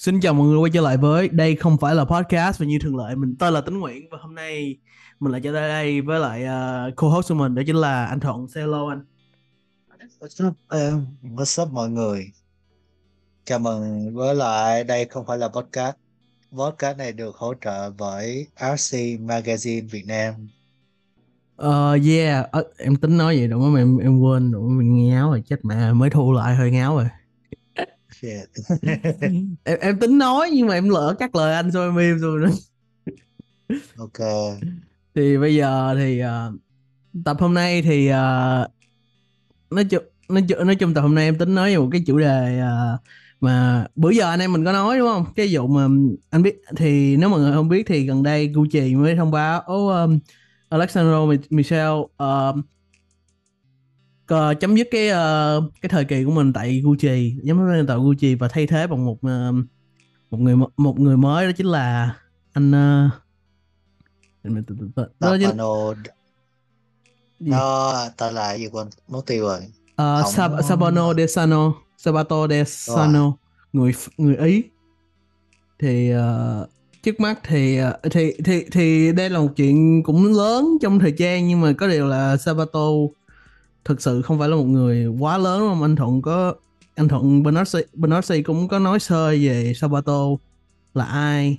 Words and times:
Xin 0.00 0.20
chào 0.20 0.34
mọi 0.34 0.46
người 0.46 0.58
quay 0.58 0.70
trở 0.74 0.80
lại 0.80 0.96
với 0.96 1.28
đây 1.28 1.56
không 1.56 1.78
phải 1.78 1.94
là 1.94 2.04
podcast 2.04 2.60
và 2.60 2.66
như 2.66 2.78
thường 2.78 2.96
lệ 2.96 3.14
mình 3.14 3.36
tên 3.38 3.54
là 3.54 3.60
Tính 3.60 3.78
Nguyễn 3.80 4.08
và 4.10 4.18
hôm 4.20 4.34
nay 4.34 4.76
mình 5.20 5.32
lại 5.32 5.40
trở 5.44 5.50
lại 5.50 5.68
đây 5.68 6.00
với 6.00 6.20
lại 6.20 6.42
uh, 6.42 6.96
co-host 6.96 7.28
của 7.28 7.34
mình 7.34 7.54
đó 7.54 7.62
chính 7.66 7.76
là 7.76 8.06
anh 8.06 8.20
Thuận. 8.20 8.48
Say 8.48 8.62
hello 8.62 8.88
anh. 8.88 9.04
What's 10.20 10.48
up 10.48 10.54
em? 10.70 11.06
What's 11.22 11.62
up 11.62 11.72
mọi 11.72 11.90
người? 11.90 12.32
Chào 13.44 13.58
mừng 13.58 14.14
với 14.14 14.34
lại 14.34 14.84
đây 14.84 15.04
không 15.04 15.26
phải 15.26 15.38
là 15.38 15.48
podcast. 15.48 15.96
Podcast 16.58 16.98
này 16.98 17.12
được 17.12 17.36
hỗ 17.36 17.54
trợ 17.64 17.90
bởi 17.98 18.46
RC 18.56 18.96
Magazine 19.20 19.88
Việt 19.88 20.04
Nam. 20.06 20.34
Uh, 21.62 22.06
yeah, 22.06 22.46
uh, 22.58 22.76
em 22.76 22.96
tính 22.96 23.16
nói 23.16 23.38
vậy 23.38 23.48
đúng 23.48 23.62
không 23.62 23.74
em 23.74 23.98
em 23.98 24.20
quên 24.20 24.52
đúng 24.52 24.78
mình 24.78 24.94
nghe 24.94 25.08
ngáo 25.08 25.30
rồi 25.30 25.42
chết 25.48 25.56
mẹ 25.62 25.92
mới 25.92 26.10
thu 26.10 26.32
lại 26.32 26.54
hơi 26.54 26.70
ngáo 26.70 26.96
rồi. 26.96 27.06
Shit. 28.20 28.80
em 29.64 29.78
em 29.80 29.98
tính 29.98 30.18
nói 30.18 30.50
nhưng 30.52 30.66
mà 30.66 30.74
em 30.74 30.88
lỡ 30.88 31.14
cắt 31.18 31.34
lời 31.34 31.54
anh 31.54 31.70
rồi 31.70 31.88
em 31.88 31.96
im 31.96 32.18
rồi 32.18 32.40
nữa. 32.40 32.50
ok. 33.96 34.28
Thì 35.14 35.38
bây 35.38 35.54
giờ 35.54 35.94
thì 35.98 36.22
uh, 36.22 36.60
tập 37.24 37.36
hôm 37.40 37.54
nay 37.54 37.82
thì 37.82 38.08
uh, 38.08 38.70
nói 39.70 39.84
chung 39.90 40.04
nói 40.28 40.44
chung 40.48 40.66
nói 40.66 40.74
chung 40.74 40.94
tập 40.94 41.00
hôm 41.00 41.14
nay 41.14 41.24
em 41.24 41.38
tính 41.38 41.54
nói 41.54 41.70
về 41.70 41.78
một 41.78 41.88
cái 41.92 42.02
chủ 42.06 42.18
đề 42.18 42.62
uh, 42.62 43.00
mà 43.40 43.86
bữa 43.96 44.10
giờ 44.10 44.30
anh 44.30 44.40
em 44.40 44.52
mình 44.52 44.64
có 44.64 44.72
nói 44.72 44.98
đúng 44.98 45.08
không 45.08 45.24
cái 45.36 45.48
vụ 45.50 45.66
mà 45.66 45.88
anh 46.30 46.42
biết 46.42 46.62
thì 46.76 47.16
nếu 47.16 47.28
mọi 47.28 47.40
người 47.40 47.52
không 47.52 47.68
biết 47.68 47.86
thì 47.86 48.06
gần 48.06 48.22
đây 48.22 48.48
Gucci 48.48 48.94
mới 48.94 49.16
thông 49.16 49.30
báo 49.30 49.64
oh, 49.72 49.90
um, 49.90 50.18
Alexandro 50.68 51.26
Michel 51.50 51.90
uh, 51.92 52.56
chấm 54.60 54.74
dứt 54.74 54.88
cái 54.90 55.08
uh, 55.08 55.64
cái 55.82 55.88
thời 55.88 56.04
kỳ 56.04 56.24
của 56.24 56.30
mình 56.30 56.52
tại 56.52 56.80
Gucci 56.84 57.34
chấm 57.46 57.58
dứt 57.58 57.84
tại 57.88 57.96
Gucci 57.96 58.34
và 58.34 58.48
thay 58.48 58.66
thế 58.66 58.86
bằng 58.86 59.04
một 59.04 59.18
uh, 59.26 59.54
một 60.30 60.38
người 60.38 60.56
một 60.76 61.00
người 61.00 61.16
mới 61.16 61.46
đó 61.46 61.52
chính 61.56 61.66
là 61.66 62.16
anh 62.52 62.70
uh, 62.70 63.12
đó 65.20 65.36
chính 65.40 65.56
nó 67.40 67.94
ta 68.16 68.30
là 68.30 68.54
gì 68.54 68.68
quên 68.72 68.86
mất 69.08 69.26
tiêu 69.26 69.44
rồi. 69.44 69.60
Uh, 70.02 70.32
Sab 70.32 70.52
Sabano 70.68 71.14
De 71.14 71.26
Sano 71.26 71.72
Sabato 71.98 72.48
De 72.48 72.64
Sano 72.64 73.32
người 73.72 73.92
người 74.16 74.36
Ý. 74.36 74.62
Thì 75.78 76.12
uh, 76.14 76.68
trước 77.02 77.20
mắt 77.20 77.40
thì 77.44 77.80
uh, 77.82 77.94
thì 78.10 78.32
thì 78.44 78.64
thì 78.72 79.12
đây 79.12 79.30
là 79.30 79.38
một 79.38 79.48
chuyện 79.56 80.02
cũng 80.02 80.32
lớn 80.32 80.78
trong 80.80 80.98
thời 80.98 81.12
trang 81.18 81.48
nhưng 81.48 81.60
mà 81.60 81.72
có 81.78 81.88
điều 81.88 82.06
là 82.06 82.36
Sabato 82.36 82.88
thực 83.90 84.02
sự 84.02 84.22
không 84.22 84.38
phải 84.38 84.48
là 84.48 84.56
một 84.56 84.64
người 84.64 85.06
quá 85.06 85.38
lớn 85.38 85.60
không 85.60 85.82
anh 85.82 85.96
Thuận 85.96 86.22
có 86.22 86.54
anh 86.94 87.08
Thuận 87.08 87.42
Bernardi 87.42 87.78
Bernardi 87.92 88.42
cũng 88.42 88.68
có 88.68 88.78
nói 88.78 89.00
sơ 89.00 89.28
về 89.30 89.72
Sabato 89.76 90.22
là 90.94 91.04
ai 91.04 91.58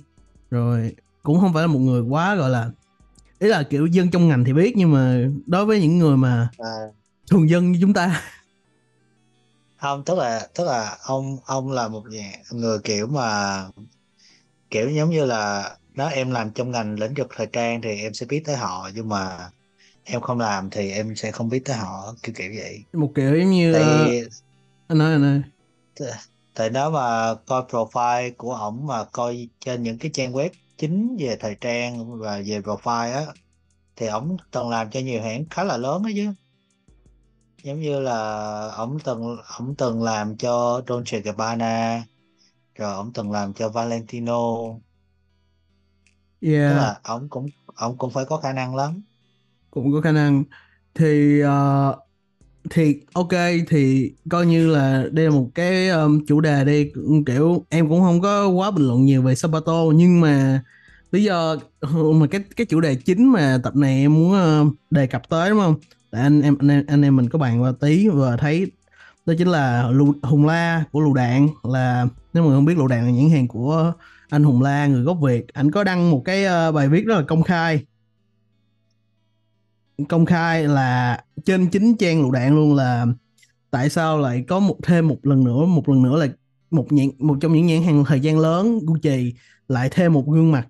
rồi 0.50 0.94
cũng 1.22 1.40
không 1.40 1.52
phải 1.52 1.62
là 1.62 1.66
một 1.66 1.78
người 1.78 2.00
quá 2.00 2.34
gọi 2.34 2.50
là 2.50 2.70
ý 3.38 3.48
là 3.48 3.62
kiểu 3.62 3.86
dân 3.86 4.10
trong 4.10 4.28
ngành 4.28 4.44
thì 4.44 4.52
biết 4.52 4.76
nhưng 4.76 4.92
mà 4.92 5.28
đối 5.46 5.64
với 5.64 5.80
những 5.80 5.98
người 5.98 6.16
mà 6.16 6.48
à. 6.58 6.76
thường 7.30 7.50
dân 7.50 7.72
như 7.72 7.78
chúng 7.80 7.92
ta 7.92 8.22
không 9.80 10.04
tức 10.04 10.18
là 10.18 10.48
tức 10.54 10.64
là 10.64 10.96
ông 11.02 11.38
ông 11.46 11.72
là 11.72 11.88
một 11.88 12.02
người 12.52 12.78
kiểu 12.78 13.06
mà 13.06 13.64
kiểu 14.70 14.90
giống 14.90 15.10
như 15.10 15.24
là 15.24 15.76
đó 15.94 16.08
em 16.08 16.30
làm 16.30 16.50
trong 16.50 16.70
ngành 16.70 16.98
lĩnh 16.98 17.14
vực 17.14 17.28
thời 17.36 17.46
trang 17.46 17.82
thì 17.82 18.00
em 18.00 18.14
sẽ 18.14 18.26
biết 18.26 18.42
tới 18.44 18.56
họ 18.56 18.90
nhưng 18.94 19.08
mà 19.08 19.50
em 20.04 20.20
không 20.20 20.38
làm 20.38 20.70
thì 20.70 20.90
em 20.90 21.16
sẽ 21.16 21.30
không 21.30 21.48
biết 21.48 21.62
tới 21.64 21.76
họ 21.76 22.14
kiểu 22.22 22.34
kiểu 22.38 22.52
vậy. 22.56 22.84
Một 22.92 23.12
kiểu 23.14 23.38
giống 23.38 23.50
như 23.50 23.72
tại, 23.72 24.26
uh, 24.26 24.32
anh 24.88 24.98
nói 24.98 25.12
anh 25.12 25.22
ơi 25.22 25.42
tại 26.54 26.70
đó 26.70 26.90
mà 26.90 27.34
coi 27.46 27.62
profile 27.62 28.32
của 28.36 28.54
ổng 28.54 28.86
mà 28.86 29.04
coi 29.04 29.48
trên 29.60 29.82
những 29.82 29.98
cái 29.98 30.10
trang 30.14 30.32
web 30.32 30.50
chính 30.78 31.16
về 31.20 31.36
thời 31.40 31.56
trang 31.60 32.18
và 32.20 32.42
về 32.46 32.60
profile 32.60 33.12
á 33.12 33.26
thì 33.96 34.06
ổng 34.06 34.36
từng 34.50 34.68
làm 34.68 34.90
cho 34.90 35.00
nhiều 35.00 35.22
hãng 35.22 35.44
khá 35.50 35.64
là 35.64 35.76
lớn 35.76 36.02
đó 36.02 36.10
chứ. 36.14 36.32
Giống 37.62 37.80
như 37.80 38.00
là 38.00 38.68
ổng 38.68 38.98
từng 39.04 39.36
ổng 39.58 39.74
từng 39.74 40.02
làm 40.02 40.36
cho 40.36 40.82
Dolce 40.88 41.20
Gabbana 41.20 42.04
rồi 42.74 42.94
ổng 42.94 43.12
từng 43.12 43.30
làm 43.30 43.52
cho 43.52 43.68
Valentino. 43.68 44.54
Yeah. 46.40 46.70
tức 46.70 46.76
là 46.76 47.00
ổng 47.04 47.28
cũng 47.28 47.46
ổng 47.74 47.98
cũng 47.98 48.10
phải 48.10 48.24
có 48.24 48.36
khả 48.36 48.52
năng 48.52 48.76
lắm 48.76 49.02
cũng 49.74 49.92
có 49.92 50.00
khả 50.00 50.12
năng. 50.12 50.44
Thì 50.94 51.42
uh, 51.44 51.98
thì 52.70 53.00
ok 53.12 53.32
thì 53.68 54.12
coi 54.30 54.46
như 54.46 54.70
là 54.70 55.04
đây 55.12 55.24
là 55.24 55.30
một 55.30 55.48
cái 55.54 55.88
um, 55.88 56.26
chủ 56.26 56.40
đề 56.40 56.64
đi 56.64 56.92
kiểu 57.26 57.64
em 57.68 57.88
cũng 57.88 58.00
không 58.00 58.20
có 58.20 58.48
quá 58.48 58.70
bình 58.70 58.86
luận 58.86 59.04
nhiều 59.04 59.22
về 59.22 59.34
Sabato 59.34 59.84
nhưng 59.94 60.20
mà 60.20 60.62
lý 61.12 61.24
do 61.24 61.56
ừ, 61.80 62.12
mà 62.12 62.26
cái 62.26 62.40
cái 62.56 62.66
chủ 62.66 62.80
đề 62.80 62.94
chính 62.94 63.32
mà 63.32 63.60
tập 63.62 63.76
này 63.76 64.00
em 64.00 64.14
muốn 64.14 64.32
uh, 64.32 64.74
đề 64.90 65.06
cập 65.06 65.28
tới 65.28 65.50
đúng 65.50 65.58
không? 65.58 65.74
Tại 66.10 66.22
anh 66.22 66.42
em 66.42 66.56
anh 66.58 66.68
em, 66.68 66.84
anh 66.86 67.02
em 67.02 67.16
mình 67.16 67.28
có 67.28 67.38
bàn 67.38 67.62
qua 67.62 67.72
tí 67.80 68.08
và 68.08 68.36
thấy 68.36 68.70
đó 69.26 69.34
chính 69.38 69.48
là 69.48 69.88
lù, 69.90 70.12
Hùng 70.22 70.46
La 70.46 70.84
của 70.92 71.00
Lù 71.00 71.14
Đạn 71.14 71.48
là 71.62 72.06
nếu 72.34 72.44
mà 72.44 72.54
không 72.54 72.64
biết 72.64 72.78
Lù 72.78 72.86
Đạn 72.86 73.04
là 73.04 73.10
nhãn 73.10 73.30
hàng 73.30 73.48
của 73.48 73.92
anh 74.30 74.44
Hùng 74.44 74.62
La 74.62 74.86
người 74.86 75.02
gốc 75.02 75.18
Việt. 75.22 75.46
Anh 75.52 75.70
có 75.70 75.84
đăng 75.84 76.10
một 76.10 76.22
cái 76.24 76.44
uh, 76.68 76.74
bài 76.74 76.88
viết 76.88 77.06
rất 77.06 77.16
là 77.16 77.22
công 77.28 77.42
khai 77.42 77.84
công 80.08 80.26
khai 80.26 80.68
là 80.68 81.24
trên 81.44 81.66
chính 81.66 81.96
trang 81.96 82.20
lựu 82.20 82.30
đạn 82.30 82.54
luôn 82.54 82.74
là 82.74 83.06
tại 83.70 83.90
sao 83.90 84.18
lại 84.18 84.44
có 84.48 84.58
một 84.58 84.76
thêm 84.82 85.08
một 85.08 85.18
lần 85.22 85.44
nữa 85.44 85.66
một 85.66 85.88
lần 85.88 86.02
nữa 86.02 86.16
là 86.16 86.28
một 86.70 86.92
nhãn 86.92 87.08
một 87.18 87.36
trong 87.40 87.52
những 87.52 87.66
nhãn 87.66 87.82
hàng 87.82 88.04
thời 88.04 88.20
gian 88.20 88.38
lớn 88.38 88.78
Gucci 88.86 89.34
lại 89.68 89.88
thêm 89.92 90.12
một 90.12 90.28
gương 90.28 90.52
mặt 90.52 90.68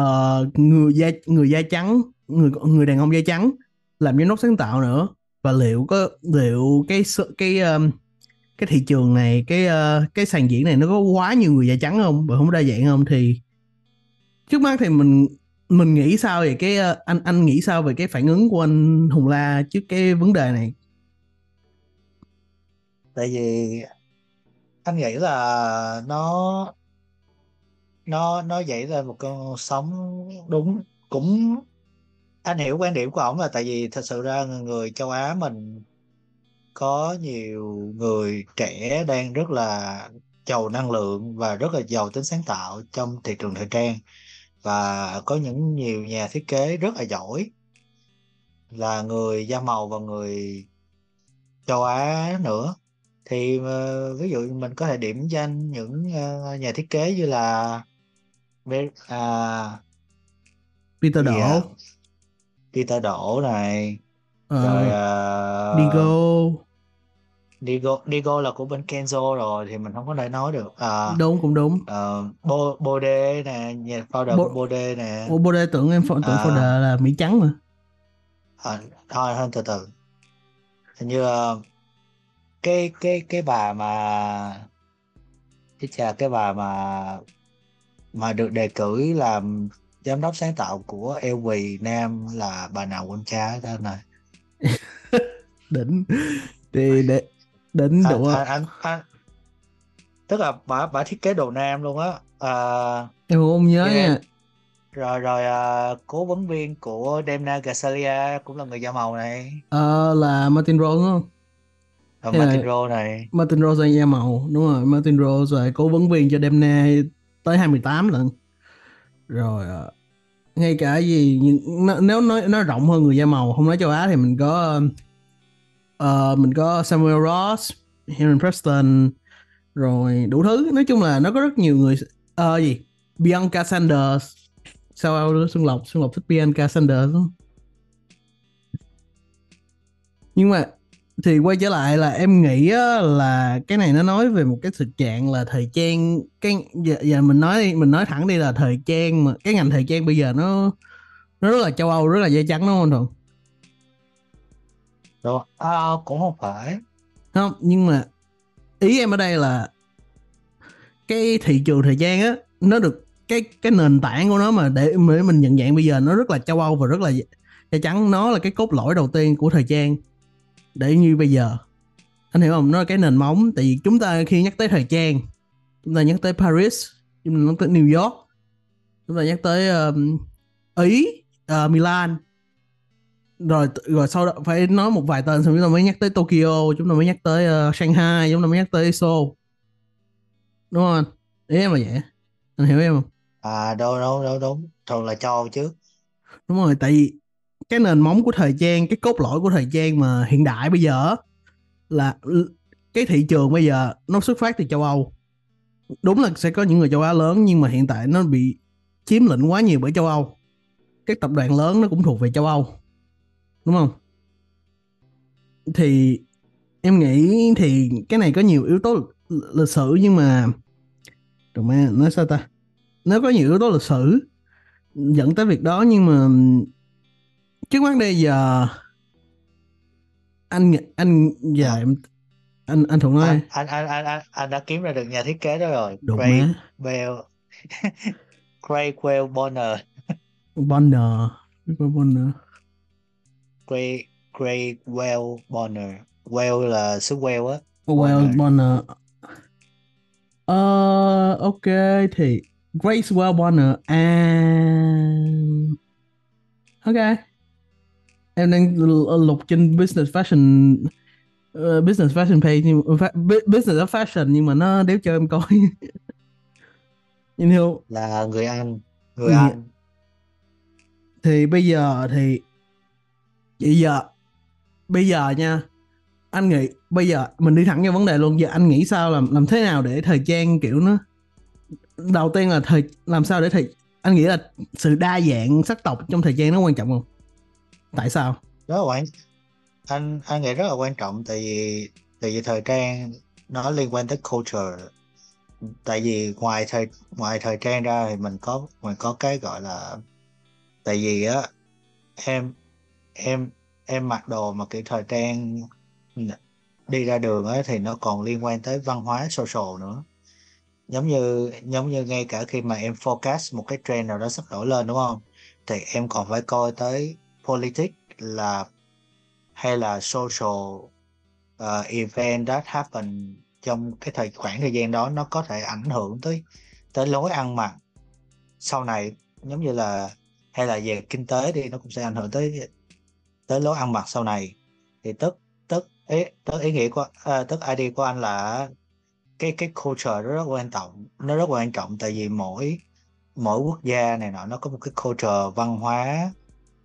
uh, 0.00 0.58
người 0.58 0.94
da 0.94 1.10
người 1.26 1.50
da 1.50 1.62
trắng 1.70 2.02
người 2.28 2.50
người 2.64 2.86
đàn 2.86 2.98
ông 2.98 3.14
da 3.14 3.20
trắng 3.26 3.50
làm 4.00 4.18
giám 4.18 4.28
đốc 4.28 4.38
sáng 4.38 4.56
tạo 4.56 4.80
nữa. 4.80 5.08
Và 5.42 5.52
liệu 5.52 5.84
có 5.88 6.08
liệu 6.22 6.84
cái 6.88 7.02
cái 7.38 7.60
um, 7.60 7.90
cái 8.58 8.66
thị 8.66 8.84
trường 8.86 9.14
này 9.14 9.44
cái 9.46 9.66
uh, 9.66 10.14
cái 10.14 10.26
sàn 10.26 10.50
diễn 10.50 10.64
này 10.64 10.76
nó 10.76 10.86
có 10.86 10.98
quá 10.98 11.34
nhiều 11.34 11.52
người 11.52 11.66
da 11.66 11.74
trắng 11.80 11.98
không? 11.98 12.26
Và 12.26 12.36
không 12.36 12.50
đa 12.50 12.62
dạng 12.62 12.84
không? 12.84 13.04
Thì 13.04 13.40
trước 14.50 14.60
mắt 14.60 14.80
thì 14.80 14.88
mình 14.88 15.26
mình 15.68 15.94
nghĩ 15.94 16.16
sao 16.16 16.42
về 16.42 16.56
cái 16.58 16.76
ờ, 16.76 16.96
anh 17.04 17.20
anh 17.24 17.46
nghĩ 17.46 17.60
sao 17.60 17.82
về 17.82 17.94
cái 17.96 18.06
phản 18.06 18.26
ứng 18.26 18.50
của 18.50 18.60
anh 18.60 19.08
Hùng 19.10 19.28
La 19.28 19.62
trước 19.70 19.80
cái 19.88 20.14
vấn 20.14 20.32
đề 20.32 20.50
này? 20.52 20.74
Tại 23.14 23.28
vì 23.28 23.68
anh 24.84 24.96
nghĩ 24.96 25.14
là 25.14 26.02
nó 26.06 26.74
nó 28.06 28.42
nó 28.42 28.60
dậy 28.60 28.86
ra 28.86 29.02
một 29.02 29.16
con 29.18 29.54
sóng 29.58 29.90
đúng, 30.48 30.82
cũng, 31.08 31.56
anh 32.42 32.58
hiểu 32.58 32.78
quan 32.78 32.94
điểm 32.94 33.10
của 33.10 33.20
ổng 33.20 33.38
là 33.38 33.48
tại 33.48 33.64
vì 33.64 33.88
thật 33.88 34.02
sự 34.04 34.22
ra 34.22 34.44
người 34.44 34.90
châu 34.90 35.10
Á 35.10 35.34
mình 35.38 35.82
có 36.74 37.16
nhiều 37.20 37.92
người 37.96 38.44
trẻ 38.56 39.04
đang 39.08 39.32
rất 39.32 39.50
là 39.50 40.08
giàu 40.46 40.68
năng 40.68 40.90
lượng 40.90 41.36
và 41.36 41.54
rất 41.56 41.72
là 41.74 41.80
giàu 41.88 42.10
tính 42.10 42.24
sáng 42.24 42.42
tạo 42.46 42.82
trong 42.92 43.16
thị 43.24 43.34
trường 43.38 43.54
thời 43.54 43.66
trang 43.70 43.98
và 44.66 45.20
có 45.24 45.36
những 45.36 45.74
nhiều 45.74 46.04
nhà 46.04 46.28
thiết 46.28 46.48
kế 46.48 46.76
rất 46.76 46.94
là 46.96 47.02
giỏi 47.02 47.50
là 48.70 49.02
người 49.02 49.48
da 49.48 49.60
màu 49.60 49.88
và 49.88 49.98
người 49.98 50.64
châu 51.66 51.84
Á 51.84 52.38
nữa. 52.42 52.74
Thì 53.24 53.58
uh, 53.58 54.20
ví 54.20 54.30
dụ 54.30 54.52
mình 54.52 54.74
có 54.74 54.86
thể 54.86 54.96
điểm 54.96 55.28
danh 55.28 55.70
những 55.70 56.06
uh, 56.06 56.60
nhà 56.60 56.72
thiết 56.74 56.90
kế 56.90 57.14
như 57.14 57.26
là 57.26 57.82
uh, 58.68 58.74
Peter 61.02 61.24
Đỗ. 61.24 61.32
Yeah. 61.32 61.62
Peter 62.74 63.02
Đỗ 63.02 63.40
này 63.42 63.98
uh, 64.54 64.62
rồi 64.62 64.86
uh, 64.86 65.78
Digo 65.78 66.65
Digo 67.60 67.98
Digo 68.06 68.40
là 68.40 68.50
của 68.50 68.64
bên 68.64 68.82
Kenzo 68.88 69.34
rồi 69.34 69.66
thì 69.70 69.78
mình 69.78 69.92
không 69.92 70.06
có 70.06 70.14
thể 70.14 70.28
nói 70.28 70.52
được. 70.52 70.76
À, 70.76 71.14
đúng 71.18 71.38
cũng 71.42 71.54
đúng. 71.54 71.74
uh, 71.74 72.26
Bo 72.42 72.76
Bode 72.78 73.42
nè 73.42 73.74
nhà 73.74 74.06
founder 74.10 74.36
Bo, 74.36 74.48
Bode 74.48 74.94
nè. 74.94 75.26
Bo, 75.30 75.38
Bode 75.38 75.66
tưởng 75.66 75.90
em 75.90 76.02
tưởng 76.08 76.22
à, 76.22 76.44
founder 76.44 76.80
là 76.80 76.96
Mỹ 77.00 77.14
trắng 77.18 77.40
mà. 77.40 77.52
À, 78.62 78.78
thôi 79.08 79.34
hơn 79.34 79.50
từ 79.50 79.62
từ. 79.62 79.88
Hình 80.98 81.08
như 81.08 81.24
uh, 81.24 81.62
cái 82.62 82.92
cái 83.00 83.22
cái 83.28 83.42
bà 83.42 83.72
mà 83.72 84.66
cái 85.80 85.88
chà 85.96 86.12
cái 86.12 86.28
bà 86.28 86.52
mà 86.52 87.18
mà 88.12 88.32
được 88.32 88.52
đề 88.52 88.68
cử 88.68 89.12
làm 89.12 89.68
giám 90.04 90.20
đốc 90.20 90.36
sáng 90.36 90.54
tạo 90.54 90.84
của 90.86 91.20
LV 91.22 91.50
Nam 91.80 92.26
là 92.34 92.68
bà 92.72 92.84
nào 92.84 93.06
quên 93.06 93.24
cha 93.24 93.58
tên 93.62 93.82
này? 93.82 93.98
Đỉnh. 95.70 96.04
Thì 96.72 97.02
để 97.02 97.22
đến 97.76 98.02
à, 98.06 98.10
độ 98.10 98.24
anh, 98.24 98.46
anh, 98.46 98.64
anh, 98.82 99.00
tức 100.28 100.40
là 100.40 100.52
bà 100.66 100.86
bà 100.86 101.04
thiết 101.04 101.22
kế 101.22 101.34
đồ 101.34 101.50
nam 101.50 101.82
luôn 101.82 101.98
á. 101.98 102.12
À, 102.38 102.54
em 103.26 103.40
không 103.40 103.66
nhớ 103.66 103.86
nha. 103.86 104.18
Rồi 104.92 105.20
rồi 105.20 105.44
à, 105.44 105.90
cố 106.06 106.24
vấn 106.24 106.46
viên 106.46 106.74
của 106.74 107.22
Demna 107.26 107.58
Gasalia 107.58 108.38
cũng 108.44 108.56
là 108.56 108.64
người 108.64 108.80
da 108.80 108.92
màu 108.92 109.16
này. 109.16 109.52
Ờ 109.68 110.12
à, 110.12 110.14
là 110.14 110.48
Martin 110.48 110.76
Rowe 110.78 110.94
đúng 110.94 111.04
không? 111.04 111.22
Rồi 112.22 112.32
là- 112.32 112.44
Martin 112.44 112.62
Rose 112.66 112.94
này. 112.94 113.28
Martin 113.32 113.60
Rose 113.60 113.88
da 113.88 114.04
màu 114.06 114.46
đúng 114.52 114.72
rồi. 114.72 114.84
Martin 114.86 115.18
Rose 115.18 115.56
là 115.56 115.70
cố 115.74 115.88
vấn 115.88 116.10
viên 116.10 116.30
cho 116.30 116.38
Demna 116.38 116.86
tới 117.42 117.58
28 117.58 118.08
lần. 118.08 118.28
Rồi 119.28 119.64
ờ, 119.66 119.90
ngay 120.56 120.76
cả 120.78 120.96
gì 120.98 121.40
nếu 122.00 122.20
nói 122.20 122.42
nó 122.48 122.62
rộng 122.62 122.88
hơn 122.90 123.02
người 123.02 123.16
da 123.16 123.26
màu 123.26 123.52
không 123.52 123.66
nói 123.66 123.76
châu 123.78 123.90
Á 123.90 124.06
thì 124.08 124.16
mình 124.16 124.36
có 124.38 124.80
uh, 126.02 126.38
mình 126.38 126.54
có 126.54 126.82
Samuel 126.82 127.16
Ross 127.26 127.72
Henry 128.08 128.38
Preston 128.38 129.10
rồi 129.74 130.26
đủ 130.28 130.42
thứ. 130.42 130.70
Nói 130.74 130.84
chung 130.84 131.02
là 131.02 131.20
nó 131.20 131.30
có 131.32 131.40
rất 131.40 131.58
nhiều 131.58 131.76
người 131.76 131.96
uh, 132.40 132.58
gì? 132.58 132.80
Bianca 133.18 133.64
Sanders 133.64 134.24
sao 134.94 135.32
Xuân 135.48 135.64
Lộc? 135.64 135.82
Xuân 135.86 136.02
Lộc 136.02 136.14
thích 136.14 136.24
Bianca 136.28 136.68
Sanders 136.68 137.12
không? 137.12 137.30
nhưng 140.36 140.50
mà 140.50 140.64
thì 141.24 141.38
quay 141.38 141.56
trở 141.56 141.68
lại 141.68 141.98
là 141.98 142.10
em 142.10 142.42
nghĩ 142.42 142.70
á, 142.70 143.00
là 143.00 143.60
cái 143.68 143.78
này 143.78 143.92
nó 143.92 144.02
nói 144.02 144.28
về 144.28 144.44
một 144.44 144.58
cái 144.62 144.72
thực 144.78 144.88
trạng 144.96 145.32
là 145.32 145.44
thời 145.44 145.70
trang 145.72 146.20
cái 146.40 146.56
giờ, 146.74 146.96
giờ 147.02 147.22
mình 147.22 147.40
nói 147.40 147.64
đi 147.64 147.74
mình 147.74 147.90
nói 147.90 148.06
thẳng 148.06 148.26
đi 148.26 148.36
là 148.36 148.52
thời 148.52 148.80
trang 148.86 149.24
mà 149.24 149.34
cái 149.44 149.54
ngành 149.54 149.70
thời 149.70 149.84
trang 149.84 150.06
bây 150.06 150.16
giờ 150.16 150.32
nó 150.32 150.72
nó 151.40 151.50
rất 151.50 151.58
là 151.62 151.70
châu 151.70 151.90
Âu 151.90 152.08
rất 152.08 152.20
là 152.20 152.26
da 152.26 152.42
trắng 152.48 152.60
đúng 152.60 152.68
không 152.68 152.90
Thuận? 152.90 153.06
Đúng 155.26 155.38
không? 155.38 155.48
à, 155.58 156.02
cũng 156.04 156.20
không 156.20 156.34
phải. 156.40 156.78
Không 157.34 157.52
nhưng 157.60 157.86
mà 157.86 158.04
ý 158.78 158.98
em 158.98 159.10
ở 159.10 159.16
đây 159.16 159.38
là 159.38 159.70
cái 161.08 161.38
thị 161.42 161.62
trường 161.66 161.82
thời 161.82 161.96
gian 161.96 162.20
á 162.20 162.36
nó 162.60 162.78
được 162.78 163.06
cái 163.28 163.44
cái 163.62 163.72
nền 163.72 164.00
tảng 164.00 164.28
của 164.28 164.38
nó 164.38 164.50
mà 164.50 164.68
để 164.68 164.92
để 165.08 165.22
mình 165.22 165.40
nhận 165.40 165.58
dạng 165.58 165.74
bây 165.74 165.84
giờ 165.84 166.00
nó 166.00 166.14
rất 166.14 166.30
là 166.30 166.38
châu 166.38 166.60
Âu 166.60 166.76
và 166.76 166.86
rất 166.86 167.00
là 167.00 167.10
chắc 167.70 167.82
chắn 167.82 168.10
nó 168.10 168.30
là 168.30 168.38
cái 168.38 168.52
cốt 168.52 168.72
lõi 168.72 168.94
đầu 168.94 169.08
tiên 169.08 169.36
của 169.36 169.50
thời 169.50 169.64
gian 169.64 169.96
để 170.74 170.96
như 170.96 171.16
bây 171.16 171.30
giờ. 171.30 171.56
Anh 172.30 172.42
hiểu 172.42 172.52
không? 172.52 172.70
Nó 172.70 172.78
là 172.78 172.84
cái 172.84 172.98
nền 172.98 173.16
móng. 173.16 173.50
Tại 173.56 173.64
vì 173.64 173.78
chúng 173.84 173.98
ta 173.98 174.24
khi 174.24 174.42
nhắc 174.42 174.56
tới 174.56 174.68
thời 174.68 174.84
trang 174.84 175.20
chúng 175.84 175.94
ta 175.94 176.02
nhắc 176.02 176.16
tới 176.22 176.32
Paris 176.32 176.84
chúng 177.24 177.34
ta 177.34 177.40
nhắc 177.40 177.54
tới 177.58 177.68
New 177.68 178.02
York 178.02 178.14
chúng 179.06 179.16
ta 179.16 179.22
nhắc 179.22 179.42
tới 179.42 179.68
um, 179.68 180.18
Ý 180.76 181.06
uh, 181.52 181.70
Milan 181.70 182.16
rồi 183.38 183.68
rồi 183.84 184.08
sau 184.08 184.26
đó 184.26 184.32
phải 184.44 184.66
nói 184.66 184.90
một 184.90 185.02
vài 185.06 185.22
tên 185.22 185.42
xong 185.42 185.54
chúng 185.54 185.62
ta 185.62 185.68
mới 185.68 185.82
nhắc 185.82 185.96
tới 186.00 186.10
Tokyo 186.10 186.74
chúng 186.78 186.88
ta 186.88 186.94
mới 186.94 187.06
nhắc 187.06 187.16
tới 187.22 187.68
uh, 187.68 187.76
Shanghai 187.76 188.32
chúng 188.32 188.42
ta 188.42 188.46
mới 188.46 188.58
nhắc 188.58 188.68
tới 188.70 188.92
Seoul. 188.92 189.28
Đúng 190.70 190.82
không 190.82 191.04
ý 191.46 191.58
em 191.58 191.72
là 191.72 191.78
vậy 191.86 192.02
anh 192.56 192.68
hiểu 192.68 192.80
em 192.80 192.94
không? 192.94 193.10
À 193.40 193.74
đâu 193.74 193.98
đâu 193.98 194.22
đâu 194.22 194.38
đúng. 194.38 194.68
Thường 194.86 195.04
là 195.04 195.14
châu 195.14 195.32
Âu 195.32 195.48
chứ. 195.48 195.70
Đúng 196.48 196.58
rồi 196.58 196.74
tại 196.80 196.90
vì 196.90 197.12
cái 197.68 197.80
nền 197.80 198.00
móng 198.00 198.22
của 198.22 198.32
thời 198.32 198.54
trang 198.60 198.88
cái 198.88 198.96
cốt 198.96 199.20
lõi 199.20 199.40
của 199.40 199.50
thời 199.50 199.68
trang 199.72 200.00
mà 200.00 200.24
hiện 200.28 200.44
đại 200.44 200.70
bây 200.70 200.80
giờ 200.80 201.16
là 201.88 202.16
cái 202.92 203.06
thị 203.06 203.26
trường 203.28 203.52
bây 203.52 203.64
giờ 203.64 203.92
nó 204.08 204.20
xuất 204.20 204.38
phát 204.38 204.56
từ 204.58 204.64
châu 204.64 204.82
Âu. 204.82 205.12
Đúng 206.02 206.22
là 206.22 206.30
sẽ 206.36 206.50
có 206.50 206.62
những 206.62 206.78
người 206.78 206.88
châu 206.88 207.02
Á 207.02 207.12
lớn 207.12 207.44
nhưng 207.44 207.60
mà 207.60 207.68
hiện 207.68 207.86
tại 207.86 208.06
nó 208.06 208.22
bị 208.22 208.58
chiếm 209.04 209.26
lĩnh 209.26 209.50
quá 209.50 209.60
nhiều 209.60 209.80
bởi 209.80 209.92
châu 209.92 210.06
Âu. 210.06 210.38
Các 211.06 211.20
tập 211.20 211.30
đoàn 211.30 211.56
lớn 211.56 211.80
nó 211.80 211.88
cũng 211.88 212.02
thuộc 212.02 212.20
về 212.20 212.32
châu 212.32 212.46
Âu 212.46 212.66
đúng 213.66 213.74
không? 213.74 213.90
Thì 215.74 216.20
em 216.80 216.98
nghĩ 216.98 217.52
thì 217.56 217.90
cái 218.08 218.18
này 218.18 218.32
có 218.32 218.40
nhiều 218.40 218.64
yếu 218.64 218.78
tố 218.78 218.94
lịch, 219.28 219.68
sử 219.68 219.96
nhưng 220.00 220.16
mà 220.16 220.46
rồi 221.54 221.64
mà 221.64 221.88
nói 221.92 222.10
sao 222.10 222.26
ta? 222.26 222.48
Nó 223.04 223.20
có 223.20 223.28
nhiều 223.28 223.48
yếu 223.48 223.58
tố 223.58 223.70
lịch 223.70 223.82
sử 223.82 224.28
dẫn 224.94 225.34
tới 225.34 225.46
việc 225.46 225.62
đó 225.62 225.82
nhưng 225.82 226.06
mà 226.06 226.28
trước 227.70 227.82
mắt 227.82 227.96
đây 228.00 228.18
giờ 228.18 228.68
anh 230.48 230.72
anh 230.96 231.30
giờ 231.40 231.76
em 231.76 231.94
anh 232.66 232.84
anh 232.88 233.00
thuận 233.00 233.14
nói 233.14 233.28
anh 233.28 233.40
anh 233.48 233.66
anh 233.66 233.86
anh 233.88 234.04
anh, 234.04 234.22
anh 234.30 234.50
đã 234.50 234.62
kiếm 234.66 234.82
ra 234.82 234.92
được 234.92 235.04
nhà 235.04 235.22
thiết 235.22 235.40
kế 235.40 235.58
đó 235.58 235.70
rồi. 235.70 235.98
Đụng 236.02 236.18
Craig 236.18 236.40
má 236.40 236.54
Bell. 236.78 237.12
Craig 238.66 238.94
Well 238.94 239.32
Bonner. 239.32 239.78
Bonner 240.54 241.30
Bonner 241.66 242.28
Craig 243.66 244.06
Craig 244.38 244.76
Well 244.86 245.36
Bonner 245.48 245.94
Well 246.30 246.68
là 246.68 247.00
xứ 247.00 247.16
Well 247.16 247.46
á. 247.48 247.58
Well 247.86 248.36
Bonner 248.36 248.80
ờ 250.44 251.36
ok 251.40 251.62
thì 252.16 252.40
Grace 252.72 253.08
Well 253.16 253.32
Bonner 253.36 253.74
and 253.86 255.70
ok. 256.84 257.18
Em 258.34 258.50
đang 258.50 258.76
lục 259.26 259.40
trên 259.48 259.76
business 259.76 260.12
fashion 260.16 260.76
ờ, 261.52 261.80
business 261.80 262.16
fashion 262.16 262.40
page 262.40 262.60
nhưng 262.64 262.82
business 263.46 263.80
of 263.80 263.86
fashion 263.86 264.26
nhưng 264.28 264.46
mà 264.46 264.54
nó 264.54 264.82
đéo 264.82 264.98
cho 265.02 265.12
em 265.12 265.28
coi. 265.28 265.40
You 267.38 267.46
know 267.46 267.80
là 267.88 268.24
người 268.24 268.46
Anh 268.46 268.78
người 269.16 269.32
Ừ. 269.32 269.38
Anh. 269.38 269.62
Thì 271.22 271.46
bây 271.46 271.66
giờ 271.66 272.08
thì 272.14 272.40
vậy 273.60 273.78
giờ, 273.78 274.00
bây 274.88 275.08
giờ 275.08 275.30
nha, 275.30 275.62
anh 276.30 276.48
nghĩ, 276.48 276.68
bây 276.90 277.08
giờ 277.08 277.26
mình 277.38 277.54
đi 277.54 277.64
thẳng 277.64 277.82
vào 277.82 277.92
vấn 277.92 278.06
đề 278.06 278.18
luôn. 278.18 278.40
Giờ 278.40 278.48
anh 278.48 278.68
nghĩ 278.68 278.84
sao, 278.84 279.10
làm 279.10 279.34
làm 279.34 279.46
thế 279.46 279.62
nào 279.62 279.82
để 279.82 280.00
thời 280.00 280.20
trang 280.26 280.60
kiểu 280.60 280.80
nó, 280.80 280.98
đầu 281.96 282.30
tiên 282.34 282.50
là 282.50 282.60
thời, 282.60 282.84
làm 283.06 283.24
sao 283.24 283.40
để 283.40 283.48
thời, 283.48 283.74
anh 284.02 284.14
nghĩ 284.14 284.22
là 284.22 284.50
sự 284.74 284.94
đa 284.94 285.20
dạng 285.20 285.62
sắc 285.62 285.82
tộc 285.82 285.98
trong 286.08 286.22
thời 286.22 286.34
trang 286.38 286.52
nó 286.52 286.60
quan 286.60 286.74
trọng 286.74 286.90
không? 286.90 287.04
Tại 287.96 288.10
sao? 288.10 288.36
Rất 288.68 288.76
là 288.76 288.82
quan, 288.82 289.04
anh 289.88 290.20
anh 290.26 290.42
nghĩ 290.42 290.54
rất 290.54 290.66
là 290.68 290.72
quan 290.72 290.94
trọng 290.94 291.24
tại 291.24 291.40
vì 291.40 291.88
tại 292.20 292.30
vì 292.30 292.42
thời 292.42 292.60
trang 292.60 293.12
nó 293.48 293.70
liên 293.70 293.94
quan 293.94 294.06
tới 294.06 294.18
culture. 294.30 294.82
Tại 295.84 296.00
vì 296.00 296.34
ngoài 296.36 296.66
thời 296.68 296.86
ngoài 297.16 297.38
thời 297.38 297.56
trang 297.60 297.82
ra 297.82 298.08
thì 298.08 298.16
mình 298.16 298.38
có 298.40 298.66
mình 298.82 298.94
có 298.98 299.12
cái 299.12 299.38
gọi 299.38 299.60
là, 299.60 299.96
tại 300.84 300.96
vì 300.96 301.24
á, 301.24 301.42
em 302.24 302.52
em 303.16 303.50
em 303.86 304.08
mặc 304.08 304.28
đồ 304.28 304.52
mà 304.52 304.64
kiểu 304.70 304.82
thời 304.84 305.02
trang 305.08 305.60
đi 306.88 307.04
ra 307.04 307.18
đường 307.18 307.44
ấy 307.44 307.62
thì 307.62 307.78
nó 307.78 307.96
còn 308.00 308.22
liên 308.22 308.44
quan 308.44 308.60
tới 308.60 308.78
văn 308.78 309.00
hóa 309.00 309.28
social 309.30 309.80
nữa. 309.80 310.04
Giống 310.88 311.06
như 311.06 311.52
giống 311.64 311.90
như 311.90 312.04
ngay 312.04 312.24
cả 312.24 312.44
khi 312.44 312.62
mà 312.62 312.74
em 312.74 312.92
forecast 312.92 313.56
một 313.56 313.64
cái 313.68 313.78
trend 313.84 314.08
nào 314.08 314.18
đó 314.18 314.28
sắp 314.28 314.44
nổi 314.50 314.66
lên 314.66 314.86
đúng 314.86 314.96
không? 314.96 315.20
Thì 315.66 315.80
em 315.92 316.08
còn 316.08 316.28
phải 316.28 316.42
coi 316.42 316.72
tới 316.72 317.16
politics 317.44 317.94
là 318.18 318.64
hay 319.52 319.78
là 319.78 320.00
social 320.00 320.74
uh, 321.62 321.86
event 321.86 322.46
that 322.46 322.66
happen 322.66 323.36
trong 323.62 323.92
cái 324.00 324.10
thời 324.14 324.30
khoảng 324.30 324.60
thời 324.60 324.72
gian 324.72 324.90
đó 324.90 325.08
nó 325.08 325.24
có 325.24 325.42
thể 325.42 325.60
ảnh 325.60 325.82
hưởng 325.82 326.20
tới 326.20 326.42
tới 326.92 327.06
lối 327.06 327.30
ăn 327.30 327.56
mặc 327.56 327.74
sau 328.58 328.84
này. 328.84 329.12
Giống 329.42 329.60
như 329.60 329.72
là 329.72 330.10
hay 330.52 330.66
là 330.66 330.78
về 330.84 331.02
kinh 331.10 331.26
tế 331.26 331.52
đi 331.52 331.68
nó 331.68 331.78
cũng 331.78 331.90
sẽ 331.90 332.02
ảnh 332.02 332.14
hưởng 332.14 332.30
tới 332.30 332.68
tới 333.46 333.60
lối 333.60 333.76
ăn 333.76 333.92
mặc 333.92 334.08
sau 334.08 334.24
này. 334.24 334.54
Thì 335.04 335.12
tức 335.12 335.38
tức 335.68 335.88
ý 336.06 336.24
tức 336.44 336.60
ý 336.60 336.72
nghĩa 336.72 336.88
của 336.88 337.06
à, 337.24 337.44
tức 337.44 337.60
ID 337.76 337.94
của 337.94 338.02
anh 338.02 338.20
là 338.20 338.68
cái 339.38 339.52
cái 339.58 339.72
culture 339.84 340.10
nó 340.10 340.22
rất 340.22 340.44
quan 340.44 340.70
trọng 340.70 341.06
nó 341.18 341.36
rất 341.36 341.46
quan 341.48 341.72
trọng 341.72 341.98
tại 341.98 342.12
vì 342.12 342.28
mỗi 342.28 342.78
mỗi 343.36 343.60
quốc 343.60 343.84
gia 343.84 344.16
này 344.16 344.30
nọ 344.30 344.46
nó 344.46 344.56
có 344.56 344.70
một 344.70 344.78
cái 344.80 344.92
culture 345.02 345.50
văn 345.54 345.76
hóa 345.76 346.30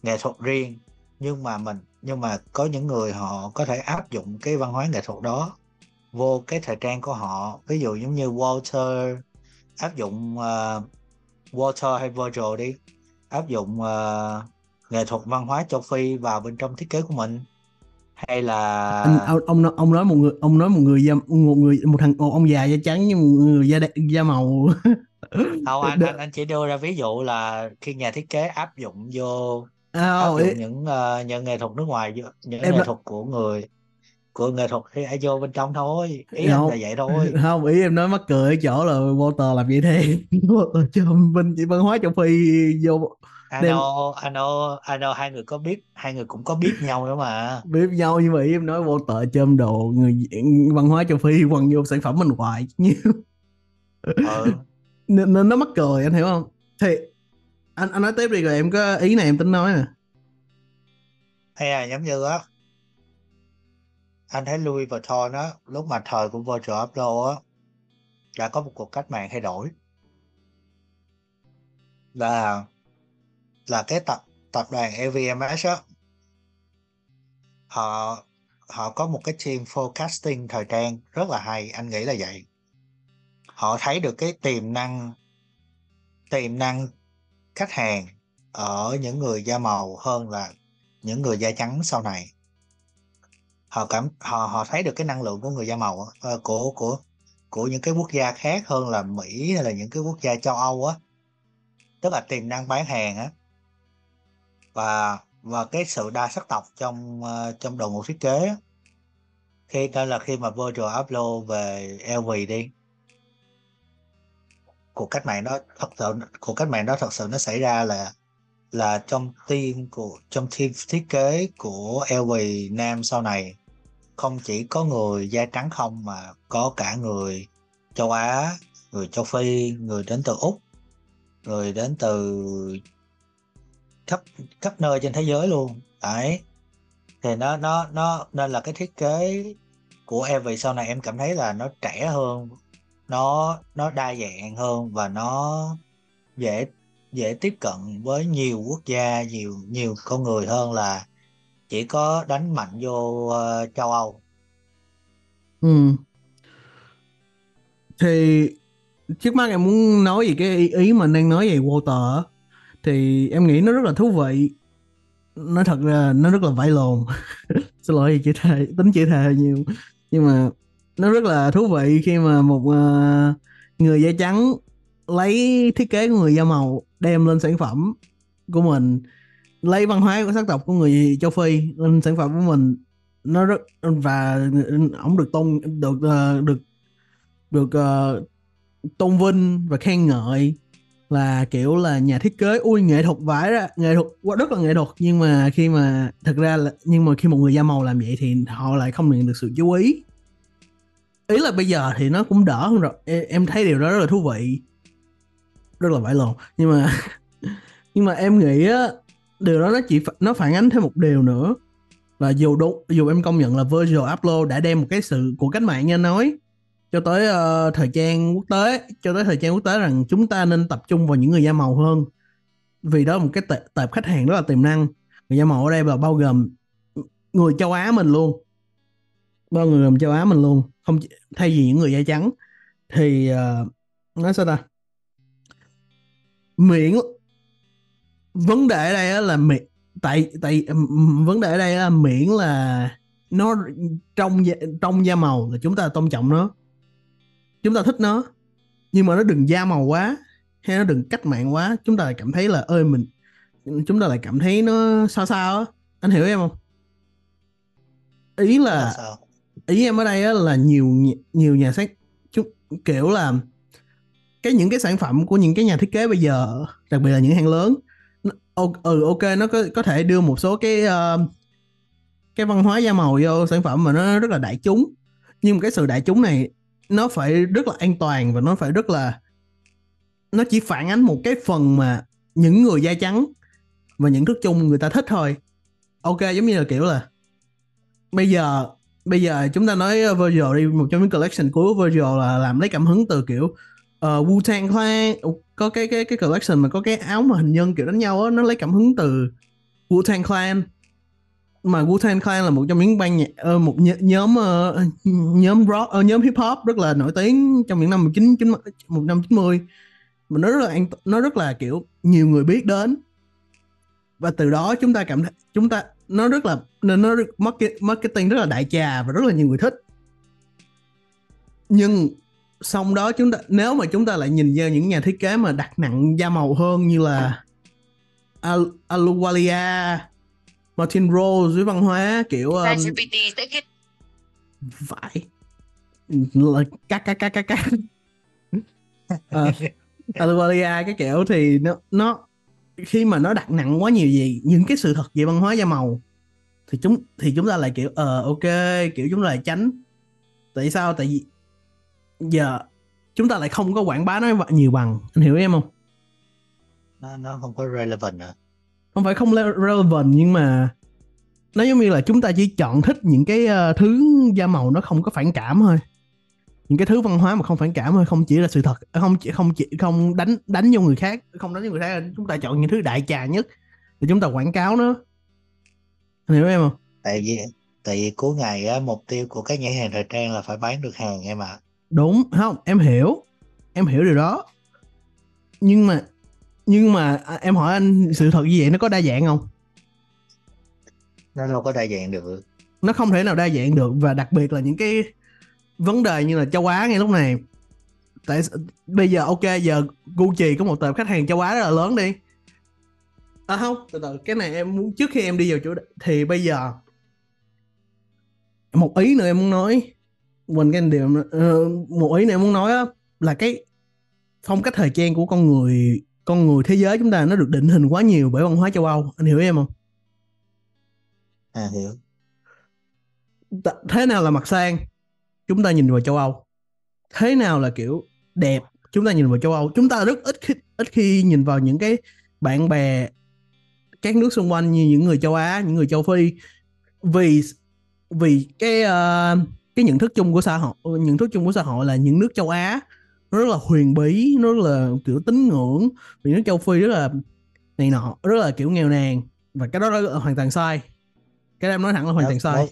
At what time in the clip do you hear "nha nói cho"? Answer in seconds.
215.88-217.00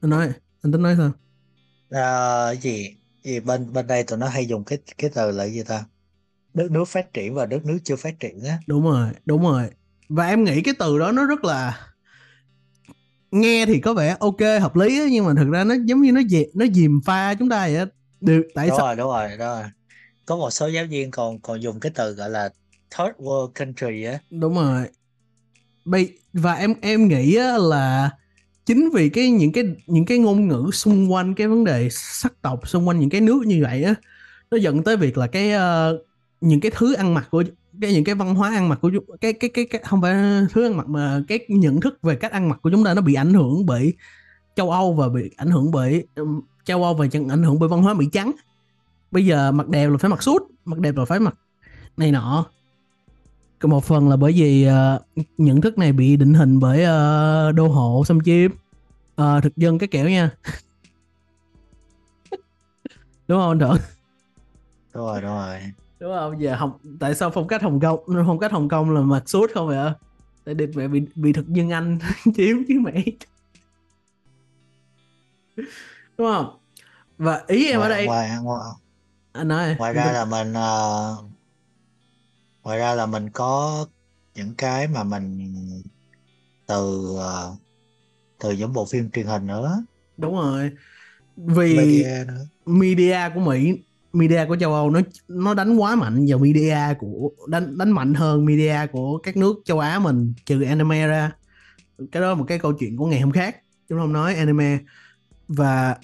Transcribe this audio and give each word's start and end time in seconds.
anh 0.00 0.10
nói 0.10 0.32
anh 0.62 0.72
tính 0.72 0.82
nói 0.82 0.94
sao? 0.98 1.12
À, 1.90 2.50
gì 2.54 2.96
gì 3.24 3.40
bên 3.40 3.72
bên 3.72 3.86
đây 3.86 4.02
tụi 4.02 4.18
nó 4.18 4.28
hay 4.28 4.46
dùng 4.46 4.64
cái 4.64 4.78
cái 4.98 5.10
từ 5.14 5.30
là 5.30 5.44
gì 5.44 5.62
ta? 5.62 5.84
Đất 6.54 6.70
nước 6.70 6.84
phát 6.84 7.12
triển 7.12 7.34
và 7.34 7.46
đất 7.46 7.64
nước 7.64 7.78
chưa 7.84 7.96
phát 7.96 8.20
triển 8.20 8.44
á. 8.44 8.58
Đúng 8.66 8.84
rồi 8.84 9.08
đúng 9.26 9.42
rồi. 9.42 9.70
Và 10.08 10.26
em 10.26 10.44
nghĩ 10.44 10.62
cái 10.62 10.74
từ 10.78 10.98
đó 10.98 11.12
nó 11.12 11.26
rất 11.26 11.44
là 11.44 11.88
nghe 13.30 13.66
thì 13.66 13.80
có 13.80 13.94
vẻ 13.94 14.16
ok 14.20 14.40
hợp 14.60 14.76
lý 14.76 15.00
á, 15.00 15.06
nhưng 15.10 15.24
mà 15.24 15.32
thực 15.36 15.50
ra 15.50 15.64
nó 15.64 15.74
giống 15.84 16.02
như 16.02 16.12
nó 16.12 16.20
dì, 16.28 16.44
nó 16.54 16.66
dìm 16.74 17.00
pha 17.04 17.34
chúng 17.34 17.48
ta 17.48 17.68
vậy 17.68 17.86
Điều, 18.20 18.42
tại 18.54 18.68
đúng 18.68 18.76
sao? 18.78 18.86
rồi 18.86 18.96
đúng 18.96 19.08
rồi 19.08 19.28
đúng 19.28 19.38
rồi. 19.38 19.62
Có 20.26 20.36
một 20.36 20.50
số 20.50 20.66
giáo 20.66 20.84
viên 20.90 21.10
còn 21.10 21.38
còn 21.38 21.62
dùng 21.62 21.80
cái 21.80 21.92
từ 21.94 22.12
gọi 22.12 22.30
là 22.30 22.48
third 22.90 23.16
world 23.18 23.50
country 23.58 24.04
á. 24.04 24.18
Đúng 24.30 24.54
rồi. 24.54 24.86
Và 26.32 26.54
em 26.54 26.74
em 26.80 27.08
nghĩ 27.08 27.38
là 27.58 28.10
chính 28.66 28.90
vì 28.94 29.08
cái 29.08 29.30
những 29.30 29.52
cái 29.52 29.64
những 29.86 30.04
cái 30.04 30.18
ngôn 30.18 30.48
ngữ 30.48 30.70
xung 30.72 31.12
quanh 31.12 31.34
cái 31.34 31.46
vấn 31.48 31.64
đề 31.64 31.88
sắc 31.90 32.42
tộc 32.42 32.68
xung 32.68 32.88
quanh 32.88 33.00
những 33.00 33.10
cái 33.10 33.20
nước 33.20 33.42
như 33.46 33.62
vậy 33.62 33.82
á 33.82 33.94
nó 34.50 34.56
dẫn 34.56 34.84
tới 34.84 34.96
việc 34.96 35.18
là 35.18 35.26
cái 35.26 35.52
uh, 35.54 36.00
những 36.40 36.60
cái 36.60 36.72
thứ 36.74 36.94
ăn 36.94 37.14
mặc 37.14 37.28
của 37.30 37.44
cái 37.80 37.92
những 37.92 38.04
cái 38.04 38.14
văn 38.14 38.34
hóa 38.34 38.50
ăn 38.54 38.68
mặc 38.68 38.78
của 38.82 38.90
cái 39.20 39.32
cái 39.32 39.50
cái, 39.50 39.66
cái 39.70 39.80
không 39.84 40.02
phải 40.02 40.14
thứ 40.52 40.66
ăn 40.66 40.76
mặc 40.76 40.88
mà 40.88 41.22
cái 41.28 41.38
nhận 41.48 41.80
thức 41.80 41.98
về 42.02 42.16
cách 42.16 42.32
ăn 42.32 42.48
mặc 42.48 42.58
của 42.62 42.70
chúng 42.70 42.84
ta 42.84 42.94
nó 42.94 43.00
bị 43.00 43.14
ảnh 43.14 43.34
hưởng 43.34 43.66
bởi 43.66 43.94
châu 44.56 44.70
Âu 44.70 44.94
và 44.94 45.08
bị 45.08 45.30
ảnh 45.36 45.50
hưởng 45.50 45.70
bởi 45.70 46.06
châu 46.66 46.84
Âu 46.84 46.94
và 46.94 47.06
ảnh 47.12 47.42
hưởng 47.42 47.58
bởi 47.58 47.68
văn 47.68 47.82
hóa 47.82 47.94
Mỹ 47.94 48.08
trắng. 48.12 48.32
Bây 49.10 49.26
giờ 49.26 49.52
mặc 49.52 49.68
đẹp 49.68 49.88
là 49.88 49.98
phải 49.98 50.10
mặc 50.10 50.22
suit 50.22 50.42
mặc 50.64 50.78
đẹp 50.78 50.96
là 50.96 51.04
phải 51.04 51.20
mặc 51.20 51.34
này 51.96 52.12
nọ. 52.12 52.46
Một 53.62 53.84
phần 53.84 54.08
là 54.08 54.16
bởi 54.16 54.32
vì 54.32 54.68
uh, 54.68 54.72
nhận 55.38 55.60
thức 55.60 55.78
này 55.78 55.92
bị 55.92 56.16
định 56.16 56.34
hình 56.34 56.60
bởi 56.60 56.78
uh, 56.78 57.54
đô 57.54 57.68
hộ 57.68 58.04
xâm 58.06 58.20
chiếm. 58.20 58.50
Uh, 59.22 59.42
thực 59.42 59.56
dân 59.56 59.78
cái 59.78 59.88
kiểu 59.88 60.08
nha. 60.08 60.30
Đúng 63.28 63.40
không 63.40 63.48
anh 63.48 63.58
Thượng 63.58 63.76
đúng 64.94 65.04
rồi 65.06 65.20
đúng 65.20 65.30
rồi. 65.30 65.60
Đúng 66.00 66.12
không? 66.14 66.42
Giờ 66.42 66.54
học 66.54 66.80
tại 67.00 67.14
sao 67.14 67.30
phong 67.30 67.48
cách 67.48 67.62
hồng 67.62 67.80
kông 67.80 68.00
phong 68.26 68.38
cách 68.38 68.52
hồng 68.52 68.68
kông 68.68 68.90
là 68.90 69.00
mặc 69.00 69.28
suit 69.28 69.50
không 69.54 69.68
vậy 69.68 69.92
tại 70.44 70.54
đẹp 70.54 70.70
mẹ 70.74 70.88
bị 70.88 71.02
bị 71.14 71.32
thực 71.32 71.48
dân 71.48 71.70
anh 71.70 71.98
chiếm 72.36 72.56
chứ 72.68 72.80
mẹ 72.80 73.04
đúng 76.18 76.26
không? 76.26 76.58
Và 77.18 77.42
ý 77.46 77.66
em 77.66 77.78
ngoài, 77.78 77.90
ở 77.90 77.96
đây 77.96 78.06
ngoài, 78.06 78.30
ngoài, 78.42 78.60
anh 79.32 79.48
nói. 79.48 79.76
ngoài 79.78 79.94
ra 79.94 80.12
là 80.12 80.24
mình 80.24 80.50
uh, 80.50 81.30
ngoài 82.62 82.78
ra 82.78 82.94
là 82.94 83.06
mình 83.06 83.30
có 83.30 83.86
những 84.34 84.54
cái 84.54 84.88
mà 84.88 85.04
mình 85.04 85.52
từ 86.66 87.10
uh, 87.14 87.58
từ 88.40 88.52
những 88.52 88.72
bộ 88.72 88.86
phim 88.86 89.10
truyền 89.10 89.26
hình 89.26 89.46
nữa. 89.46 89.84
Đúng 90.16 90.34
rồi. 90.34 90.70
Vì 91.36 91.76
media, 91.76 92.24
nữa. 92.26 92.46
media 92.66 93.18
của 93.34 93.40
mỹ 93.40 93.82
media 94.12 94.44
của 94.48 94.56
châu 94.56 94.74
âu 94.74 94.90
nó 94.90 95.00
nó 95.28 95.54
đánh 95.54 95.76
quá 95.76 95.94
mạnh 95.94 96.26
vào 96.28 96.38
media 96.38 96.78
của 96.98 97.30
đánh 97.48 97.78
đánh 97.78 97.90
mạnh 97.90 98.14
hơn 98.14 98.44
media 98.44 98.76
của 98.92 99.18
các 99.18 99.36
nước 99.36 99.56
châu 99.64 99.78
á 99.78 99.98
mình 99.98 100.34
trừ 100.46 100.62
anime 100.62 101.06
ra. 101.06 101.32
Cái 102.12 102.22
đó 102.22 102.28
là 102.28 102.34
một 102.34 102.44
cái 102.48 102.58
câu 102.58 102.72
chuyện 102.72 102.96
của 102.96 103.06
ngày 103.06 103.20
hôm 103.20 103.32
khác. 103.32 103.56
Chúng 103.88 103.98
không 103.98 104.12
nói 104.12 104.34
anime 104.34 104.78
và 105.48 105.96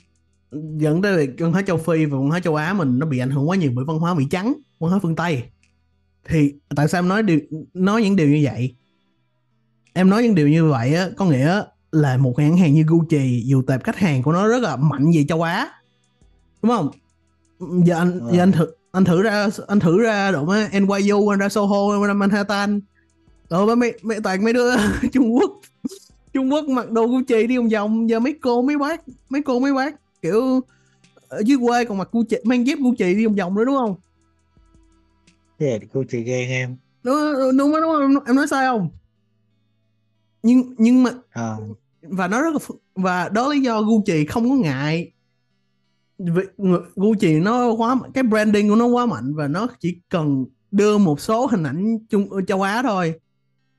dẫn 0.52 1.02
tới 1.02 1.16
việc 1.16 1.30
văn 1.38 1.52
hóa 1.52 1.62
châu 1.62 1.76
phi 1.76 2.04
và 2.04 2.18
văn 2.18 2.28
hóa 2.28 2.40
châu 2.40 2.56
á 2.56 2.72
mình 2.72 2.98
nó 2.98 3.06
bị 3.06 3.18
ảnh 3.18 3.30
hưởng 3.30 3.48
quá 3.48 3.56
nhiều 3.56 3.72
bởi 3.74 3.84
văn 3.84 3.98
hóa 3.98 4.14
mỹ 4.14 4.26
trắng 4.30 4.54
văn 4.80 4.90
hóa 4.90 4.98
phương 5.02 5.16
tây. 5.16 5.42
Thì 6.28 6.52
tại 6.76 6.88
sao 6.88 6.98
em 6.98 7.08
nói 7.08 7.22
điều 7.22 7.40
nói 7.74 8.02
những 8.02 8.16
điều 8.16 8.28
như 8.28 8.40
vậy? 8.42 8.74
Em 9.92 10.10
nói 10.10 10.22
những 10.22 10.34
điều 10.34 10.48
như 10.48 10.70
vậy 10.70 10.94
á 10.94 11.08
có 11.16 11.24
nghĩa 11.24 11.62
là 11.92 12.16
một 12.16 12.38
hãng 12.38 12.56
hàng 12.56 12.74
như 12.74 12.84
Gucci 12.86 13.42
dù 13.46 13.62
tệp 13.62 13.84
khách 13.84 13.96
hàng 13.96 14.22
của 14.22 14.32
nó 14.32 14.48
rất 14.48 14.62
là 14.62 14.76
mạnh 14.76 15.10
về 15.14 15.24
châu 15.28 15.42
Á. 15.42 15.68
Đúng 16.62 16.72
không? 16.72 16.90
Giờ 17.84 17.98
anh 17.98 18.20
giờ 18.32 18.42
anh 18.42 18.52
thử 18.52 18.66
anh 18.92 19.04
thử 19.04 19.22
ra 19.22 19.48
anh 19.68 19.80
thử 19.80 20.02
ra 20.02 20.30
độ 20.30 20.44
mấy 20.44 20.68
NYU 20.72 21.28
anh 21.28 21.38
ra 21.38 21.48
Soho 21.48 21.92
anh 21.92 22.02
ra 22.02 22.14
Manhattan. 22.14 22.80
Rồi 23.48 23.76
mấy, 23.76 23.98
mấy 24.02 24.20
toàn 24.20 24.44
mấy 24.44 24.52
đứa 24.52 24.70
Trung 25.12 25.34
Quốc. 25.34 25.50
Trung 26.32 26.52
Quốc 26.52 26.68
mặc 26.68 26.90
đồ 26.90 27.06
Gucci 27.06 27.46
đi 27.46 27.56
vòng 27.56 27.68
vòng 27.68 28.10
giờ 28.10 28.20
mấy 28.20 28.38
cô 28.42 28.62
mấy 28.62 28.78
bác 28.78 29.02
mấy 29.28 29.42
cô 29.42 29.60
mấy 29.60 29.74
bác 29.74 30.20
kiểu 30.22 30.60
ở 31.28 31.42
dưới 31.46 31.58
quê 31.66 31.84
còn 31.84 31.98
mặc 31.98 32.08
Gucci 32.12 32.36
mang 32.44 32.66
dép 32.66 32.78
Gucci 32.78 33.14
đi 33.14 33.26
vòng 33.26 33.34
vòng 33.34 33.54
nữa 33.54 33.64
đúng 33.64 33.76
không? 33.76 33.94
Yeah, 35.58 35.82
Gucci 35.92 36.22
ghen 36.22 36.50
em. 36.50 36.76
Đúng 37.02 37.16
đúng 37.58 37.72
đúng, 37.72 38.14
đúng 38.14 38.24
em 38.26 38.36
nói 38.36 38.46
sai 38.48 38.66
không? 38.66 38.88
Nhưng 40.42 40.74
nhưng 40.78 41.02
mà 41.02 41.10
à. 41.30 41.56
và 42.02 42.28
nó 42.28 42.42
rất 42.42 42.52
là 42.52 42.58
và 42.94 43.28
đó 43.28 43.52
lý 43.52 43.60
do 43.60 43.82
Gucci 43.82 44.24
không 44.26 44.50
có 44.50 44.54
ngại. 44.54 45.12
Vì 46.18 46.42
Gucci 46.96 47.40
nó 47.40 47.72
quá 47.72 47.96
cái 48.14 48.24
branding 48.24 48.68
của 48.68 48.76
nó 48.76 48.86
quá 48.86 49.06
mạnh 49.06 49.34
và 49.34 49.48
nó 49.48 49.68
chỉ 49.80 49.96
cần 50.08 50.44
đưa 50.70 50.98
một 50.98 51.20
số 51.20 51.46
hình 51.46 51.62
ảnh 51.62 51.98
chung 52.08 52.46
châu 52.46 52.62
Á 52.62 52.82
thôi. 52.82 53.14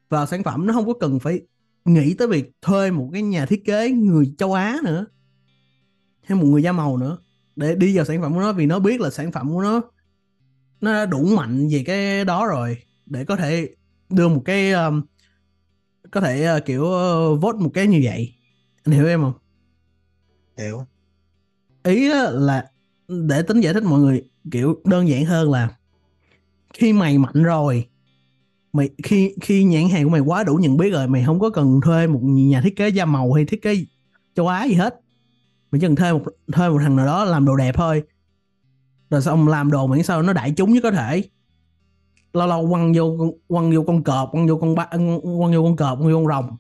Vào 0.10 0.26
sản 0.26 0.44
phẩm 0.44 0.68
nó 0.68 0.74
không 0.74 0.86
có 0.86 0.94
cần 0.94 1.20
phải 1.20 1.42
nghĩ 1.86 2.14
tới 2.14 2.28
việc 2.28 2.52
thuê 2.62 2.92
một 2.92 3.10
cái 3.14 3.22
nhà 3.22 3.46
thiết 3.46 3.66
kế 3.66 3.92
người 3.92 4.34
châu 4.38 4.54
Á 4.54 4.78
nữa 4.84 5.06
hay 6.24 6.38
một 6.38 6.46
người 6.46 6.64
da 6.64 6.72
màu 6.72 6.98
nữa 6.98 7.18
để 7.56 7.76
đi 7.76 7.96
vào 7.98 8.06
sản 8.06 8.22
phẩm 8.22 8.34
của 8.34 8.40
nó 8.40 8.54
vì 8.54 8.66
nó 8.66 8.80
biết 8.80 9.02
là 9.02 9.10
sản 9.10 9.32
phẩm 9.32 9.54
của 9.54 9.62
nó 9.62 9.82
nó 10.82 11.06
đủ 11.06 11.26
mạnh 11.36 11.68
về 11.72 11.84
cái 11.86 12.26
đó 12.26 12.46
rồi 12.48 12.78
để 13.06 13.26
có 13.26 13.36
thể 13.36 13.70
đưa 14.10 14.28
một 14.28 14.42
cái 14.46 14.72
um, 14.72 15.02
có 16.12 16.22
thể 16.22 16.58
uh, 16.58 16.66
kiểu 16.66 16.84
uh, 16.84 17.42
vote 17.42 17.58
một 17.60 17.72
cái 17.74 17.88
như 17.88 18.02
vậy. 18.04 18.34
Anh 18.84 18.96
hiểu 18.96 19.08
em 19.08 19.22
không? 19.22 19.34
Hiểu. 20.58 20.86
Ý 21.84 22.10
là 22.32 22.72
để 23.08 23.42
tính 23.42 23.60
giải 23.60 23.74
thích 23.74 23.84
mọi 23.84 24.00
người 24.00 24.30
kiểu 24.52 24.82
đơn 24.86 25.10
giản 25.10 25.26
hơn 25.26 25.52
là 25.52 25.78
khi 26.74 26.94
mày 26.94 27.18
mạnh 27.18 27.44
rồi 27.44 27.88
mày 28.74 28.90
khi 29.04 29.36
khi 29.42 29.64
nhãn 29.64 29.90
hàng 29.90 30.04
của 30.04 30.10
mày 30.10 30.22
quá 30.22 30.44
đủ 30.44 30.56
nhận 30.56 30.78
biết 30.78 30.90
rồi 30.90 31.08
mày 31.08 31.24
không 31.26 31.40
có 31.40 31.50
cần 31.50 31.82
thuê 31.82 32.08
một 32.08 32.20
nhà 32.24 32.62
thiết 32.62 32.76
kế 32.76 32.90
da 32.90 33.06
màu 33.06 33.34
hay 33.34 33.46
thiết 33.46 33.62
kế 33.62 33.86
châu 34.36 34.48
Á 34.48 34.66
gì 34.66 34.74
hết. 34.74 35.02
Mày 35.72 35.80
chỉ 35.80 35.88
cần 35.88 35.96
thuê 35.96 36.14
một 36.14 36.24
thuê 36.52 36.70
một 36.70 36.80
thằng 36.82 36.96
nào 36.96 37.06
đó 37.06 37.26
làm 37.26 37.46
đồ 37.46 37.56
đẹp 37.56 37.76
thôi. 37.78 38.04
Rồi 39.10 39.22
xong 39.22 39.48
làm 39.48 39.72
đồ 39.72 39.88
miễn 39.88 40.04
sao 40.04 40.22
nó 40.22 40.34
đại 40.34 40.54
chúng 40.58 40.74
nhất 40.74 40.80
có 40.84 40.92
thể. 40.92 41.24
Lâu 42.34 42.48
lâu 42.48 42.70
quăng 42.70 42.94
vô 42.96 43.34
quăng 43.48 43.76
vô 43.76 43.84
con 43.88 44.04
cọp 44.04 44.30
quăng 44.32 44.48
vô 44.48 44.58
con 44.58 44.76
ba 44.76 44.86
quăng 44.86 45.54
vô 45.54 45.64
con 45.64 45.76
cọp 45.76 45.98
quăng 45.98 46.12
vô 46.12 46.18
con 46.18 46.28
rồng. 46.28 46.58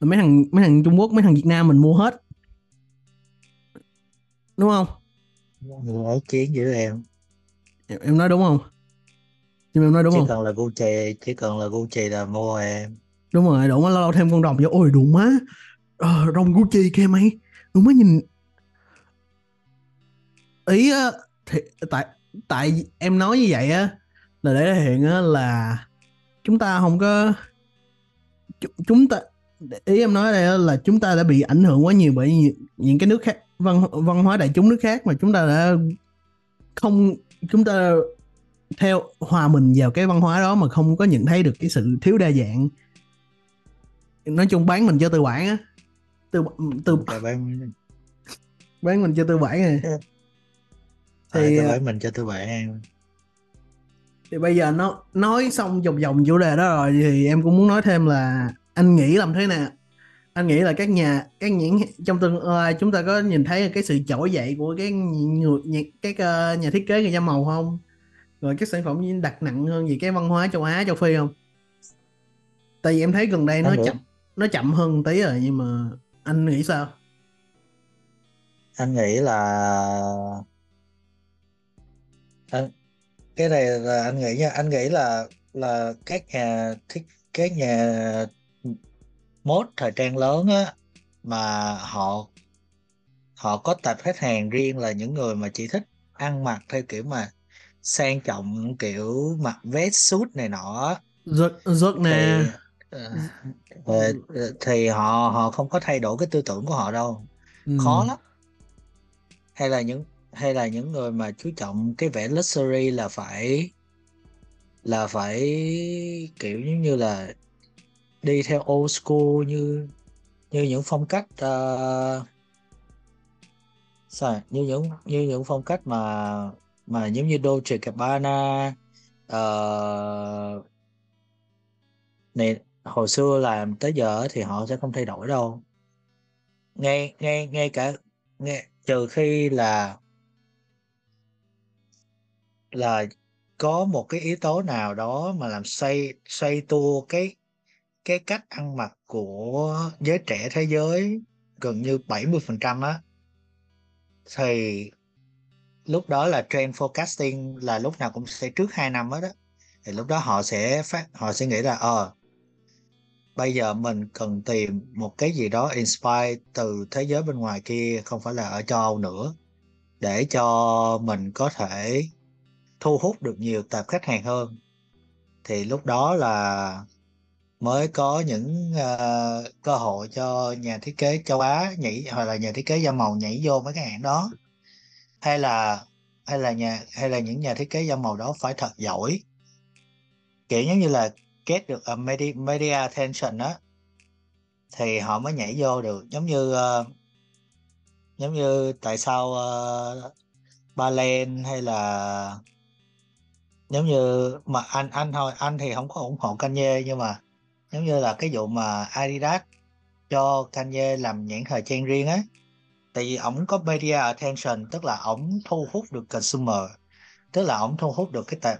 Mấy 0.00 0.18
thằng 0.18 0.44
mấy 0.50 0.64
thằng 0.64 0.82
Trung 0.82 1.00
Quốc 1.00 1.12
mấy 1.12 1.22
thằng 1.22 1.34
Việt 1.34 1.46
Nam 1.46 1.68
mình 1.68 1.78
mua 1.78 1.94
hết. 1.94 2.22
Đúng 4.56 4.70
không? 4.70 4.86
Người 5.60 6.14
ý 6.14 6.20
kiến 6.28 6.54
dữ 6.54 6.72
em, 6.72 7.02
em 7.86 8.18
nói 8.18 8.28
đúng 8.28 8.42
không 8.42 8.58
nhưng 9.74 9.84
em 9.84 9.92
nói 9.92 10.02
đúng 10.02 10.12
chỉ 10.12 10.18
không? 10.18 10.28
cần 10.28 10.42
là 10.42 10.50
Gucci 10.50 11.14
chỉ 11.24 11.34
cần 11.34 11.58
là 11.58 11.66
Gucci 11.66 12.08
là 12.08 12.24
mua 12.24 12.56
em. 12.56 12.96
Đúng 13.32 13.44
rồi 13.44 13.68
đúng 13.68 13.82
lâu 13.82 14.00
lâu 14.00 14.12
thêm 14.12 14.30
con 14.30 14.42
rồng 14.42 14.56
vô. 14.56 14.68
Ôi 14.72 14.90
đúng 14.92 15.12
má. 15.12 15.30
Ờ, 15.96 16.26
rồng 16.34 16.52
Gucci 16.52 16.90
kia 16.90 17.06
mày. 17.06 17.30
Đúng 17.74 17.84
má 17.84 17.92
nhìn. 17.92 18.20
Ý 20.66 20.92
á 20.92 21.10
thì 21.46 21.60
tại 21.90 22.06
tại 22.48 22.84
em 22.98 23.18
nói 23.18 23.38
như 23.38 23.46
vậy 23.50 23.70
á 23.70 23.88
là 24.42 24.54
để 24.54 24.74
thể 24.74 24.80
hiện 24.80 25.04
á 25.04 25.20
là 25.20 25.78
chúng 26.44 26.58
ta 26.58 26.80
không 26.80 26.98
có 26.98 27.32
chúng 28.86 29.08
ta 29.08 29.20
ý 29.84 30.00
em 30.00 30.14
nói 30.14 30.32
đây 30.32 30.58
là 30.58 30.76
chúng 30.84 31.00
ta 31.00 31.14
đã 31.14 31.24
bị 31.24 31.40
ảnh 31.40 31.64
hưởng 31.64 31.84
quá 31.84 31.92
nhiều 31.92 32.12
bởi 32.16 32.36
những, 32.36 32.54
những 32.76 32.98
cái 32.98 33.06
nước 33.06 33.22
khác 33.22 33.38
văn 33.58 33.84
văn 33.92 34.24
hóa 34.24 34.36
đại 34.36 34.50
chúng 34.54 34.68
nước 34.68 34.78
khác 34.80 35.06
mà 35.06 35.14
chúng 35.20 35.32
ta 35.32 35.46
đã 35.46 35.74
không 36.74 37.14
chúng 37.50 37.64
ta 37.64 37.94
theo 38.72 39.02
hòa 39.20 39.48
mình 39.48 39.72
vào 39.76 39.90
cái 39.90 40.06
văn 40.06 40.20
hóa 40.20 40.40
đó 40.40 40.54
mà 40.54 40.68
không 40.68 40.96
có 40.96 41.04
nhận 41.04 41.26
thấy 41.26 41.42
được 41.42 41.54
cái 41.60 41.70
sự 41.70 41.96
thiếu 42.00 42.18
đa 42.18 42.30
dạng. 42.30 42.68
Nói 44.24 44.46
chung 44.46 44.66
bán 44.66 44.86
mình 44.86 44.98
cho 44.98 45.08
tư 45.08 45.22
bản 45.22 45.46
á. 45.46 45.56
Tư 46.30 46.42
Tại 47.06 47.20
bán 47.20 47.70
bán 48.82 49.02
mình 49.02 49.14
cho 49.14 49.24
tư 49.24 49.38
bản 49.38 49.62
này 49.62 49.80
thì 49.82 49.88
thì 51.32 51.58
à, 51.58 51.68
bán 51.68 51.84
mình 51.84 51.98
cho 51.98 52.10
tư 52.10 52.24
bản 52.24 52.80
thì 54.30 54.38
bây 54.38 54.56
giờ 54.56 54.70
nó 54.70 55.02
nói 55.14 55.50
xong 55.50 55.82
vòng 55.82 55.96
vòng 55.96 56.24
chủ 56.26 56.38
đề 56.38 56.56
đó 56.56 56.76
rồi 56.76 56.92
thì 56.92 57.26
em 57.26 57.42
cũng 57.42 57.56
muốn 57.56 57.66
nói 57.66 57.82
thêm 57.82 58.06
là 58.06 58.52
anh 58.74 58.96
nghĩ 58.96 59.16
làm 59.16 59.34
thế 59.34 59.46
nào? 59.46 59.68
Anh 60.32 60.46
nghĩ 60.46 60.60
là 60.60 60.72
các 60.72 60.88
nhà 60.88 61.26
các 61.40 61.52
nhãn 61.52 61.70
trong 62.06 62.20
tương 62.20 62.42
lai 62.48 62.74
chúng 62.80 62.92
ta 62.92 63.02
có 63.02 63.20
nhìn 63.20 63.44
thấy 63.44 63.68
cái 63.68 63.82
sự 63.82 63.98
trỗi 64.06 64.30
dậy 64.30 64.56
của 64.58 64.74
cái 64.78 64.90
người 64.90 65.92
các 66.02 66.18
ờ, 66.18 66.54
nhà 66.54 66.70
thiết 66.70 66.84
kế 66.88 67.02
người 67.02 67.12
da 67.12 67.20
màu 67.20 67.44
không 67.44 67.78
rồi 68.42 68.56
các 68.58 68.68
sản 68.68 68.84
phẩm 68.84 69.20
đặt 69.20 69.42
nặng 69.42 69.66
hơn 69.66 69.86
về 69.86 69.98
cái 70.00 70.10
văn 70.10 70.28
hóa 70.28 70.48
châu 70.52 70.62
Á 70.62 70.84
châu 70.86 70.96
Phi 70.96 71.16
không? 71.16 71.28
Tại 72.82 72.92
vì 72.92 73.00
em 73.00 73.12
thấy 73.12 73.26
gần 73.26 73.46
đây 73.46 73.62
nó 73.62 73.74
chậm 73.84 73.96
nó 74.36 74.46
chậm 74.46 74.72
hơn 74.72 75.04
tí 75.04 75.22
rồi 75.22 75.40
nhưng 75.42 75.58
mà 75.58 75.90
anh 76.24 76.46
nghĩ 76.46 76.62
sao? 76.62 76.92
Anh 78.76 78.94
nghĩ 78.94 79.16
là 79.16 79.38
anh 82.50 82.70
cái 83.36 83.48
này 83.48 83.64
là 83.64 84.04
anh 84.04 84.18
nghĩ 84.18 84.36
nha 84.36 84.48
anh 84.48 84.70
nghĩ 84.70 84.88
là 84.88 85.26
là 85.52 85.92
các 86.06 86.24
nhà 86.28 86.74
thiết 86.88 87.02
các 87.32 87.56
nhà 87.56 88.26
mốt 89.44 89.66
thời 89.76 89.92
trang 89.92 90.16
lớn 90.16 90.46
á 90.46 90.74
mà 91.22 91.74
họ 91.74 92.26
họ 93.34 93.56
có 93.56 93.74
tập 93.82 93.96
khách 94.00 94.18
hàng 94.18 94.50
riêng 94.50 94.78
là 94.78 94.92
những 94.92 95.14
người 95.14 95.34
mà 95.34 95.48
chỉ 95.54 95.68
thích 95.68 95.82
ăn 96.12 96.44
mặc 96.44 96.62
theo 96.68 96.82
kiểu 96.82 97.04
mà 97.04 97.30
sang 97.82 98.20
trọng 98.20 98.76
kiểu 98.78 99.36
mặc 99.40 99.58
vest 99.62 99.94
suit 99.94 100.28
này 100.34 100.48
nọ 100.48 100.88
á, 100.88 101.00
rớt 101.24 101.52
rớt 101.64 101.94
thì 101.94 102.10
nè 102.10 102.44
ờ, 102.90 104.12
ờ, 104.34 104.52
thì 104.60 104.88
họ 104.88 105.30
họ 105.34 105.50
không 105.50 105.68
có 105.68 105.80
thay 105.82 106.00
đổi 106.00 106.16
cái 106.18 106.28
tư 106.30 106.42
tưởng 106.42 106.66
của 106.66 106.74
họ 106.74 106.92
đâu. 106.92 107.26
Ừ. 107.66 107.72
khó 107.84 108.04
lắm. 108.04 108.18
Hay 109.54 109.68
là 109.68 109.80
những 109.80 110.04
hay 110.32 110.54
là 110.54 110.66
những 110.66 110.92
người 110.92 111.12
mà 111.12 111.30
chú 111.38 111.50
trọng 111.56 111.94
cái 111.98 112.08
vẻ 112.08 112.28
luxury 112.28 112.90
là 112.90 113.08
phải 113.08 113.70
là 114.82 115.06
phải 115.06 115.40
kiểu 116.38 116.60
giống 116.60 116.82
như 116.82 116.96
là 116.96 117.32
đi 118.22 118.42
theo 118.42 118.64
old 118.72 118.92
school 118.92 119.46
như 119.46 119.88
như 120.50 120.62
những 120.62 120.82
phong 120.84 121.06
cách 121.06 121.26
uh, 121.44 122.28
sao 124.08 124.40
như 124.50 124.64
những 124.64 124.90
như 125.04 125.22
những 125.22 125.44
phong 125.44 125.62
cách 125.62 125.80
mà 125.86 125.98
mà 126.86 127.06
giống 127.06 127.26
như 127.28 127.38
Dolce 127.44 127.78
Gabbana 127.82 128.68
uh, 129.26 130.66
này 132.34 132.60
hồi 132.84 133.08
xưa 133.08 133.38
làm 133.38 133.76
tới 133.76 133.92
giờ 133.92 134.28
thì 134.30 134.42
họ 134.42 134.66
sẽ 134.66 134.76
không 134.76 134.92
thay 134.92 135.04
đổi 135.04 135.28
đâu. 135.28 135.62
Ngay 136.74 137.14
ngay 137.20 137.46
ngay 137.46 137.70
cả 137.70 137.92
ngay 138.38 138.66
trừ 138.86 139.06
khi 139.06 139.50
là 139.50 139.98
là 142.70 143.04
có 143.58 143.84
một 143.84 144.06
cái 144.08 144.20
yếu 144.20 144.36
tố 144.40 144.62
nào 144.62 144.94
đó 144.94 145.34
mà 145.38 145.48
làm 145.48 145.64
xoay 145.64 146.12
xoay 146.28 146.60
tua 146.60 147.00
cái 147.00 147.36
cái 148.04 148.18
cách 148.18 148.44
ăn 148.48 148.76
mặc 148.76 148.98
của 149.06 149.90
giới 150.00 150.18
trẻ 150.26 150.48
thế 150.52 150.62
giới 150.62 151.20
gần 151.60 151.82
như 151.82 151.98
70% 152.08 152.82
á 152.82 153.00
thì 154.36 154.90
lúc 155.86 156.08
đó 156.08 156.26
là 156.26 156.46
trend 156.50 156.76
forecasting 156.76 157.56
là 157.62 157.78
lúc 157.78 157.98
nào 157.98 158.10
cũng 158.10 158.26
sẽ 158.26 158.50
trước 158.50 158.72
2 158.72 158.90
năm 158.90 159.10
hết 159.10 159.20
đó 159.20 159.28
thì 159.84 159.92
lúc 159.92 160.06
đó 160.06 160.18
họ 160.18 160.42
sẽ 160.42 160.82
phát 160.82 161.06
họ 161.12 161.32
sẽ 161.32 161.46
nghĩ 161.46 161.62
là 161.62 161.74
ờ 161.74 162.12
bây 163.36 163.54
giờ 163.54 163.74
mình 163.74 164.08
cần 164.08 164.42
tìm 164.42 164.80
một 164.94 165.18
cái 165.18 165.32
gì 165.32 165.48
đó 165.48 165.68
inspire 165.68 166.34
từ 166.52 166.86
thế 166.90 167.02
giới 167.02 167.22
bên 167.22 167.36
ngoài 167.36 167.60
kia 167.60 168.02
không 168.04 168.20
phải 168.20 168.34
là 168.34 168.48
ở 168.48 168.62
châu 168.62 168.80
Âu 168.80 168.98
nữa 168.98 169.34
để 170.00 170.24
cho 170.24 170.98
mình 171.02 171.32
có 171.32 171.48
thể 171.48 172.04
thu 172.80 172.98
hút 172.98 173.22
được 173.22 173.40
nhiều 173.40 173.62
tệp 173.62 173.88
khách 173.88 174.04
hàng 174.04 174.24
hơn. 174.24 174.56
Thì 175.44 175.64
lúc 175.64 175.86
đó 175.86 176.14
là 176.14 176.84
mới 177.60 177.88
có 177.88 178.20
những 178.20 178.72
uh, 178.72 179.62
cơ 179.62 179.76
hội 179.76 180.08
cho 180.08 180.54
nhà 180.60 180.78
thiết 180.78 180.98
kế 180.98 181.22
châu 181.24 181.40
Á 181.40 181.74
nhảy 181.78 182.04
hoặc 182.10 182.24
là 182.24 182.36
nhà 182.36 182.52
thiết 182.52 182.66
kế 182.66 182.78
da 182.78 182.92
màu 182.92 183.16
nhảy 183.16 183.40
vô 183.44 183.60
mấy 183.60 183.74
cái 183.74 183.90
hãng 183.90 184.02
đó 184.02 184.30
hay 185.22 185.38
là 185.38 185.84
hay 186.26 186.38
là 186.38 186.52
nhà 186.52 186.80
hay 186.92 187.10
là 187.10 187.18
những 187.18 187.40
nhà 187.40 187.54
thiết 187.54 187.70
kế 187.70 187.82
da 187.82 187.96
màu 187.96 188.16
đó 188.16 188.34
phải 188.40 188.54
thật 188.54 188.70
giỏi? 188.76 189.20
Kiểu 190.48 190.62
giống 190.62 190.78
như 190.78 190.88
là 190.88 191.10
get 191.46 191.66
được 191.66 191.84
ờ, 191.84 191.92
uh, 191.92 191.98
media, 191.98 192.32
media 192.32 192.70
attention 192.70 193.38
đó 193.38 193.54
thì 194.76 194.98
họ 194.98 195.18
mới 195.18 195.32
nhảy 195.32 195.54
vô 195.58 195.82
được. 195.82 196.10
Giống 196.10 196.26
như 196.26 196.52
uh, 196.52 196.86
giống 198.18 198.34
như 198.34 198.72
tại 198.72 198.98
sao 198.98 199.28
uh, 199.28 200.12
Balen 200.74 201.44
hay 201.44 201.62
là 201.62 202.38
giống 203.70 203.86
như 203.86 204.34
mà 204.46 204.60
anh 204.60 204.90
anh 204.90 205.12
thôi 205.12 205.32
anh 205.38 205.58
thì 205.58 205.74
không 205.74 205.88
có 205.88 206.00
ủng 206.00 206.16
hộ 206.20 206.36
Kanye 206.36 206.82
nhưng 206.86 206.98
mà 206.98 207.20
giống 207.72 207.84
như 207.84 208.00
là 208.00 208.14
cái 208.14 208.30
vụ 208.32 208.46
mà 208.46 208.84
Adidas 208.84 209.42
cho 210.10 210.48
Kanye 210.52 210.96
làm 210.96 211.26
nhãn 211.26 211.44
thời 211.48 211.62
trang 211.62 211.84
riêng 211.84 212.06
á 212.06 212.22
tại 212.92 213.04
vì 213.04 213.16
ổng 213.16 213.46
có 213.46 213.58
media 213.58 213.92
attention 213.92 214.66
tức 214.70 214.84
là 214.84 214.96
ổng 214.96 215.40
thu 215.44 215.66
hút 215.72 215.84
được 215.90 216.04
consumer 216.08 216.70
tức 217.32 217.42
là 217.42 217.58
ổng 217.58 217.76
thu 217.76 217.92
hút 217.92 218.10
được 218.10 218.26
cái 218.26 218.40
tệp 218.42 218.58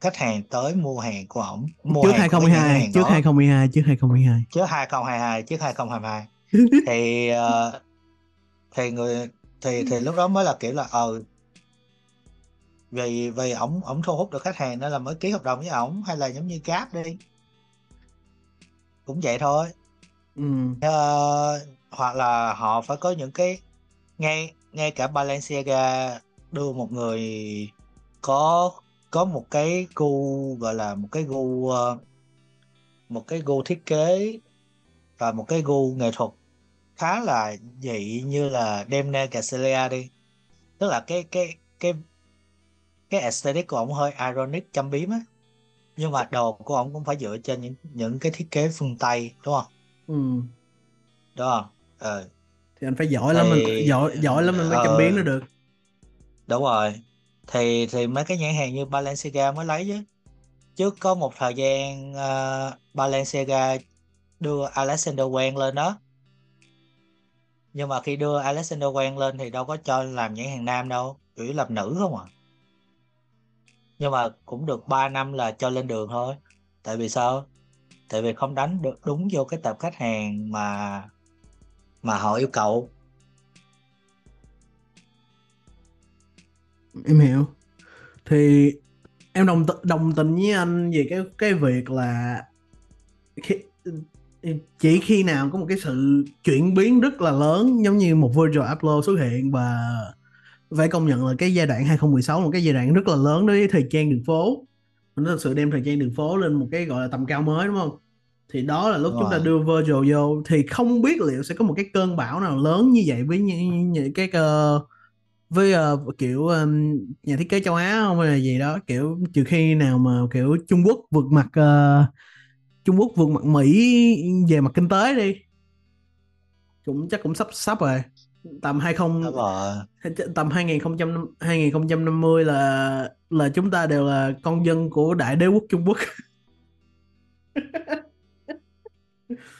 khách 0.00 0.16
hàng 0.16 0.42
tới 0.42 0.74
mua 0.74 1.00
hàng 1.00 1.26
của 1.28 1.42
ổng 1.42 1.66
mua 1.84 2.02
trước 2.02 2.12
hàng 2.12 2.30
của 2.30 2.40
cái 2.40 2.50
nhãn 2.50 2.60
2012 2.60 2.80
hàng 2.80 2.92
trước 2.92 3.02
đó. 3.02 3.08
2012 3.10 3.68
trước 3.68 3.82
2012 3.86 4.44
trước 4.50 4.64
2022 4.64 5.42
trước 5.42 5.60
2022 5.60 6.26
thì 6.86 7.28
ờ, 7.28 7.80
thì 8.74 8.90
người 8.90 9.28
thì 9.60 9.84
thì 9.90 10.00
lúc 10.00 10.16
đó 10.16 10.28
mới 10.28 10.44
là 10.44 10.56
kiểu 10.60 10.72
là 10.72 10.86
ờ 10.90 11.22
vì 12.90 13.30
vì 13.30 13.52
ổng 13.52 13.80
ổng 13.84 14.02
thu 14.02 14.16
hút 14.16 14.30
được 14.30 14.42
khách 14.42 14.56
hàng 14.56 14.78
nên 14.78 14.92
là 14.92 14.98
mới 14.98 15.14
ký 15.14 15.30
hợp 15.30 15.42
đồng 15.42 15.58
với 15.58 15.68
ổng 15.68 16.02
hay 16.06 16.16
là 16.16 16.26
giống 16.26 16.46
như 16.46 16.60
Gap 16.64 16.94
đi. 16.94 17.16
Cũng 19.04 19.20
vậy 19.22 19.38
thôi. 19.38 19.66
Ừ. 20.36 20.42
Ờ, 20.80 21.60
hoặc 21.90 22.16
là 22.16 22.54
họ 22.54 22.80
phải 22.80 22.96
có 22.96 23.10
những 23.10 23.30
cái 23.30 23.60
ngay 24.18 24.56
ngay 24.72 24.90
cả 24.90 25.08
Balenciaga 25.08 26.08
đưa 26.50 26.72
một 26.72 26.88
người 26.92 27.20
có 28.20 28.72
có 29.10 29.24
một 29.24 29.46
cái 29.50 29.86
gu 29.94 30.54
gọi 30.56 30.74
là 30.74 30.94
một 30.94 31.08
cái 31.12 31.22
gu 31.22 31.68
ờ, 31.68 31.98
một 33.08 33.24
cái 33.28 33.40
gu 33.46 33.62
thiết 33.62 33.82
kế 33.86 34.32
và 35.18 35.32
một 35.32 35.44
cái 35.48 35.62
gu 35.62 35.94
nghệ 35.94 36.10
thuật 36.14 36.30
khá 36.96 37.20
là 37.20 37.56
dị 37.80 38.22
như 38.26 38.48
là 38.48 38.86
Demna 38.90 39.24
Gazelle 39.26 39.88
đi. 39.90 40.10
Tức 40.78 40.88
là 40.88 41.04
cái 41.06 41.24
cái 41.32 41.58
cái 41.80 41.94
cái 43.10 43.20
aesthetic 43.20 43.66
của 43.68 43.76
ổng 43.76 43.92
hơi 43.92 44.12
ironic 44.28 44.72
châm 44.72 44.90
biếm 44.90 45.10
á. 45.10 45.20
Nhưng 45.96 46.10
mà 46.12 46.28
đồ 46.32 46.52
của 46.52 46.76
ổng 46.76 46.94
cũng 46.94 47.04
phải 47.04 47.16
dựa 47.18 47.36
trên 47.44 47.60
những 47.60 47.74
những 47.82 48.18
cái 48.20 48.32
thiết 48.34 48.48
kế 48.50 48.70
phương 48.74 48.96
Tây 48.98 49.34
đúng 49.44 49.54
không? 49.54 49.72
Ừ. 50.06 50.14
đúng 51.34 51.46
không? 51.46 51.66
Ờ 51.98 52.28
thì 52.80 52.86
anh 52.86 52.94
phải 52.96 53.06
giỏi 53.06 53.34
lắm 53.34 53.46
Thì- 53.54 53.64
mình 53.64 53.88
giỏi 53.88 54.12
giỏi 54.20 54.42
lắm 54.42 54.56
mình 54.56 54.68
mới 54.68 54.86
ờ. 54.86 54.98
biến 54.98 55.16
nó 55.16 55.22
được. 55.22 55.44
Đúng 56.46 56.62
rồi. 56.62 56.94
Thì 57.46 57.86
thì 57.86 58.06
mấy 58.06 58.24
cái 58.24 58.38
nhãn 58.38 58.54
hàng 58.54 58.74
như 58.74 58.84
Balenciaga 58.84 59.52
mới 59.52 59.64
lấy 59.66 59.84
chứ. 59.86 60.02
Trước 60.76 60.96
có 61.00 61.14
một 61.14 61.32
thời 61.36 61.54
gian 61.54 62.14
ờ, 62.14 62.72
Balenciaga 62.94 63.76
đưa 64.40 64.66
Alexander 64.66 65.26
Wang 65.26 65.56
lên 65.56 65.74
đó. 65.74 65.98
Nhưng 67.72 67.88
mà 67.88 68.00
khi 68.00 68.16
đưa 68.16 68.38
Alexander 68.38 68.88
Wang 68.88 69.18
lên 69.18 69.38
thì 69.38 69.50
đâu 69.50 69.64
có 69.64 69.76
cho 69.76 70.02
làm 70.02 70.34
nhãn 70.34 70.46
hàng 70.46 70.64
nam 70.64 70.88
đâu 70.88 71.16
yếu 71.34 71.52
làm 71.52 71.74
nữ 71.74 71.96
không 71.98 72.16
à. 72.16 72.24
Nhưng 73.98 74.10
mà 74.12 74.28
cũng 74.46 74.66
được 74.66 74.88
3 74.88 75.08
năm 75.08 75.32
là 75.32 75.50
cho 75.50 75.70
lên 75.70 75.86
đường 75.86 76.08
thôi. 76.10 76.34
Tại 76.82 76.96
vì 76.96 77.08
sao? 77.08 77.46
Tại 78.08 78.22
vì 78.22 78.32
không 78.32 78.54
đánh 78.54 78.82
được 78.82 79.00
đúng 79.04 79.28
vô 79.32 79.44
cái 79.44 79.60
tập 79.62 79.76
khách 79.80 79.94
hàng 79.94 80.50
mà 80.50 81.02
mà 82.08 82.16
họ 82.18 82.34
yêu 82.34 82.48
cầu. 82.48 82.90
Em 87.04 87.20
hiểu. 87.20 87.46
Thì 88.24 88.72
em 89.32 89.46
đồng 89.46 89.66
đồng 89.82 90.12
tình 90.16 90.34
với 90.34 90.52
anh 90.52 90.90
về 90.90 91.06
cái 91.10 91.20
cái 91.38 91.54
việc 91.54 91.90
là 91.90 92.42
khi, 93.42 93.54
chỉ 94.78 95.00
khi 95.00 95.22
nào 95.22 95.50
có 95.52 95.58
một 95.58 95.66
cái 95.68 95.78
sự 95.78 96.24
chuyển 96.44 96.74
biến 96.74 97.00
rất 97.00 97.20
là 97.20 97.30
lớn 97.30 97.84
giống 97.84 97.98
như 97.98 98.14
một 98.14 98.32
Virgil 98.36 98.62
Abloh 98.62 99.04
xuất 99.04 99.16
hiện 99.20 99.50
và 99.50 99.78
phải 100.76 100.88
công 100.88 101.06
nhận 101.06 101.26
là 101.26 101.34
cái 101.38 101.54
giai 101.54 101.66
đoạn 101.66 101.84
2016 101.84 102.38
là 102.38 102.44
một 102.44 102.50
cái 102.52 102.64
giai 102.64 102.74
đoạn 102.74 102.92
rất 102.92 103.08
là 103.08 103.16
lớn 103.16 103.46
đối 103.46 103.58
với 103.58 103.68
thời 103.68 103.86
trang 103.90 104.10
đường 104.10 104.24
phố. 104.26 104.64
Nó 105.16 105.24
thực 105.24 105.40
sự 105.40 105.54
đem 105.54 105.70
thời 105.70 105.82
trang 105.84 105.98
đường 105.98 106.14
phố 106.16 106.36
lên 106.36 106.52
một 106.52 106.68
cái 106.72 106.84
gọi 106.84 107.00
là 107.00 107.08
tầm 107.08 107.26
cao 107.26 107.42
mới 107.42 107.66
đúng 107.66 107.76
không? 107.76 107.98
Thì 108.52 108.62
đó 108.62 108.90
là 108.90 108.98
lúc 108.98 109.14
wow. 109.14 109.20
chúng 109.20 109.30
ta 109.30 109.38
đưa 109.38 109.58
virtual 109.58 110.12
vô 110.12 110.42
thì 110.46 110.66
không 110.66 111.02
biết 111.02 111.20
liệu 111.20 111.42
sẽ 111.42 111.54
có 111.54 111.64
một 111.64 111.74
cái 111.76 111.90
cơn 111.92 112.16
bão 112.16 112.40
nào 112.40 112.56
lớn 112.56 112.92
như 112.92 113.02
vậy 113.06 113.22
với 113.22 113.38
những, 113.38 113.92
những 113.92 114.12
cái 114.12 114.26
uh, 114.26 114.82
với 115.50 115.74
uh, 115.94 116.18
kiểu 116.18 116.46
um, 116.46 116.98
nhà 117.22 117.36
thiết 117.36 117.48
kế 117.50 117.60
châu 117.60 117.74
Á 117.74 118.00
không 118.00 118.20
hay 118.20 118.28
là 118.28 118.36
gì 118.36 118.58
đó. 118.58 118.78
Kiểu 118.86 119.18
trừ 119.32 119.44
khi 119.44 119.74
nào 119.74 119.98
mà 119.98 120.20
kiểu 120.32 120.56
Trung 120.68 120.82
Quốc 120.86 120.98
vượt 121.10 121.24
mặt 121.24 121.46
uh, 121.46 122.14
Trung 122.84 122.96
Quốc 123.00 123.12
vượt 123.16 123.28
mặt 123.28 123.44
Mỹ 123.44 124.22
về 124.50 124.60
mặt 124.60 124.70
kinh 124.74 124.88
tế 124.88 125.14
đi. 125.14 125.34
Cũng 126.84 127.08
chắc 127.08 127.22
cũng 127.22 127.34
sắp 127.34 127.48
sắp 127.52 127.80
rồi. 127.80 128.02
Tầm 128.62 128.80
20 128.80 129.08
tầm 130.34 130.50
2000 130.50 130.78
2050 131.40 132.44
là 132.44 133.10
là 133.30 133.48
chúng 133.48 133.70
ta 133.70 133.86
đều 133.86 134.04
là 134.04 134.32
con 134.42 134.66
dân 134.66 134.90
của 134.90 135.14
đại 135.14 135.36
đế 135.36 135.46
quốc 135.46 135.64
Trung 135.68 135.84
Quốc 135.86 135.98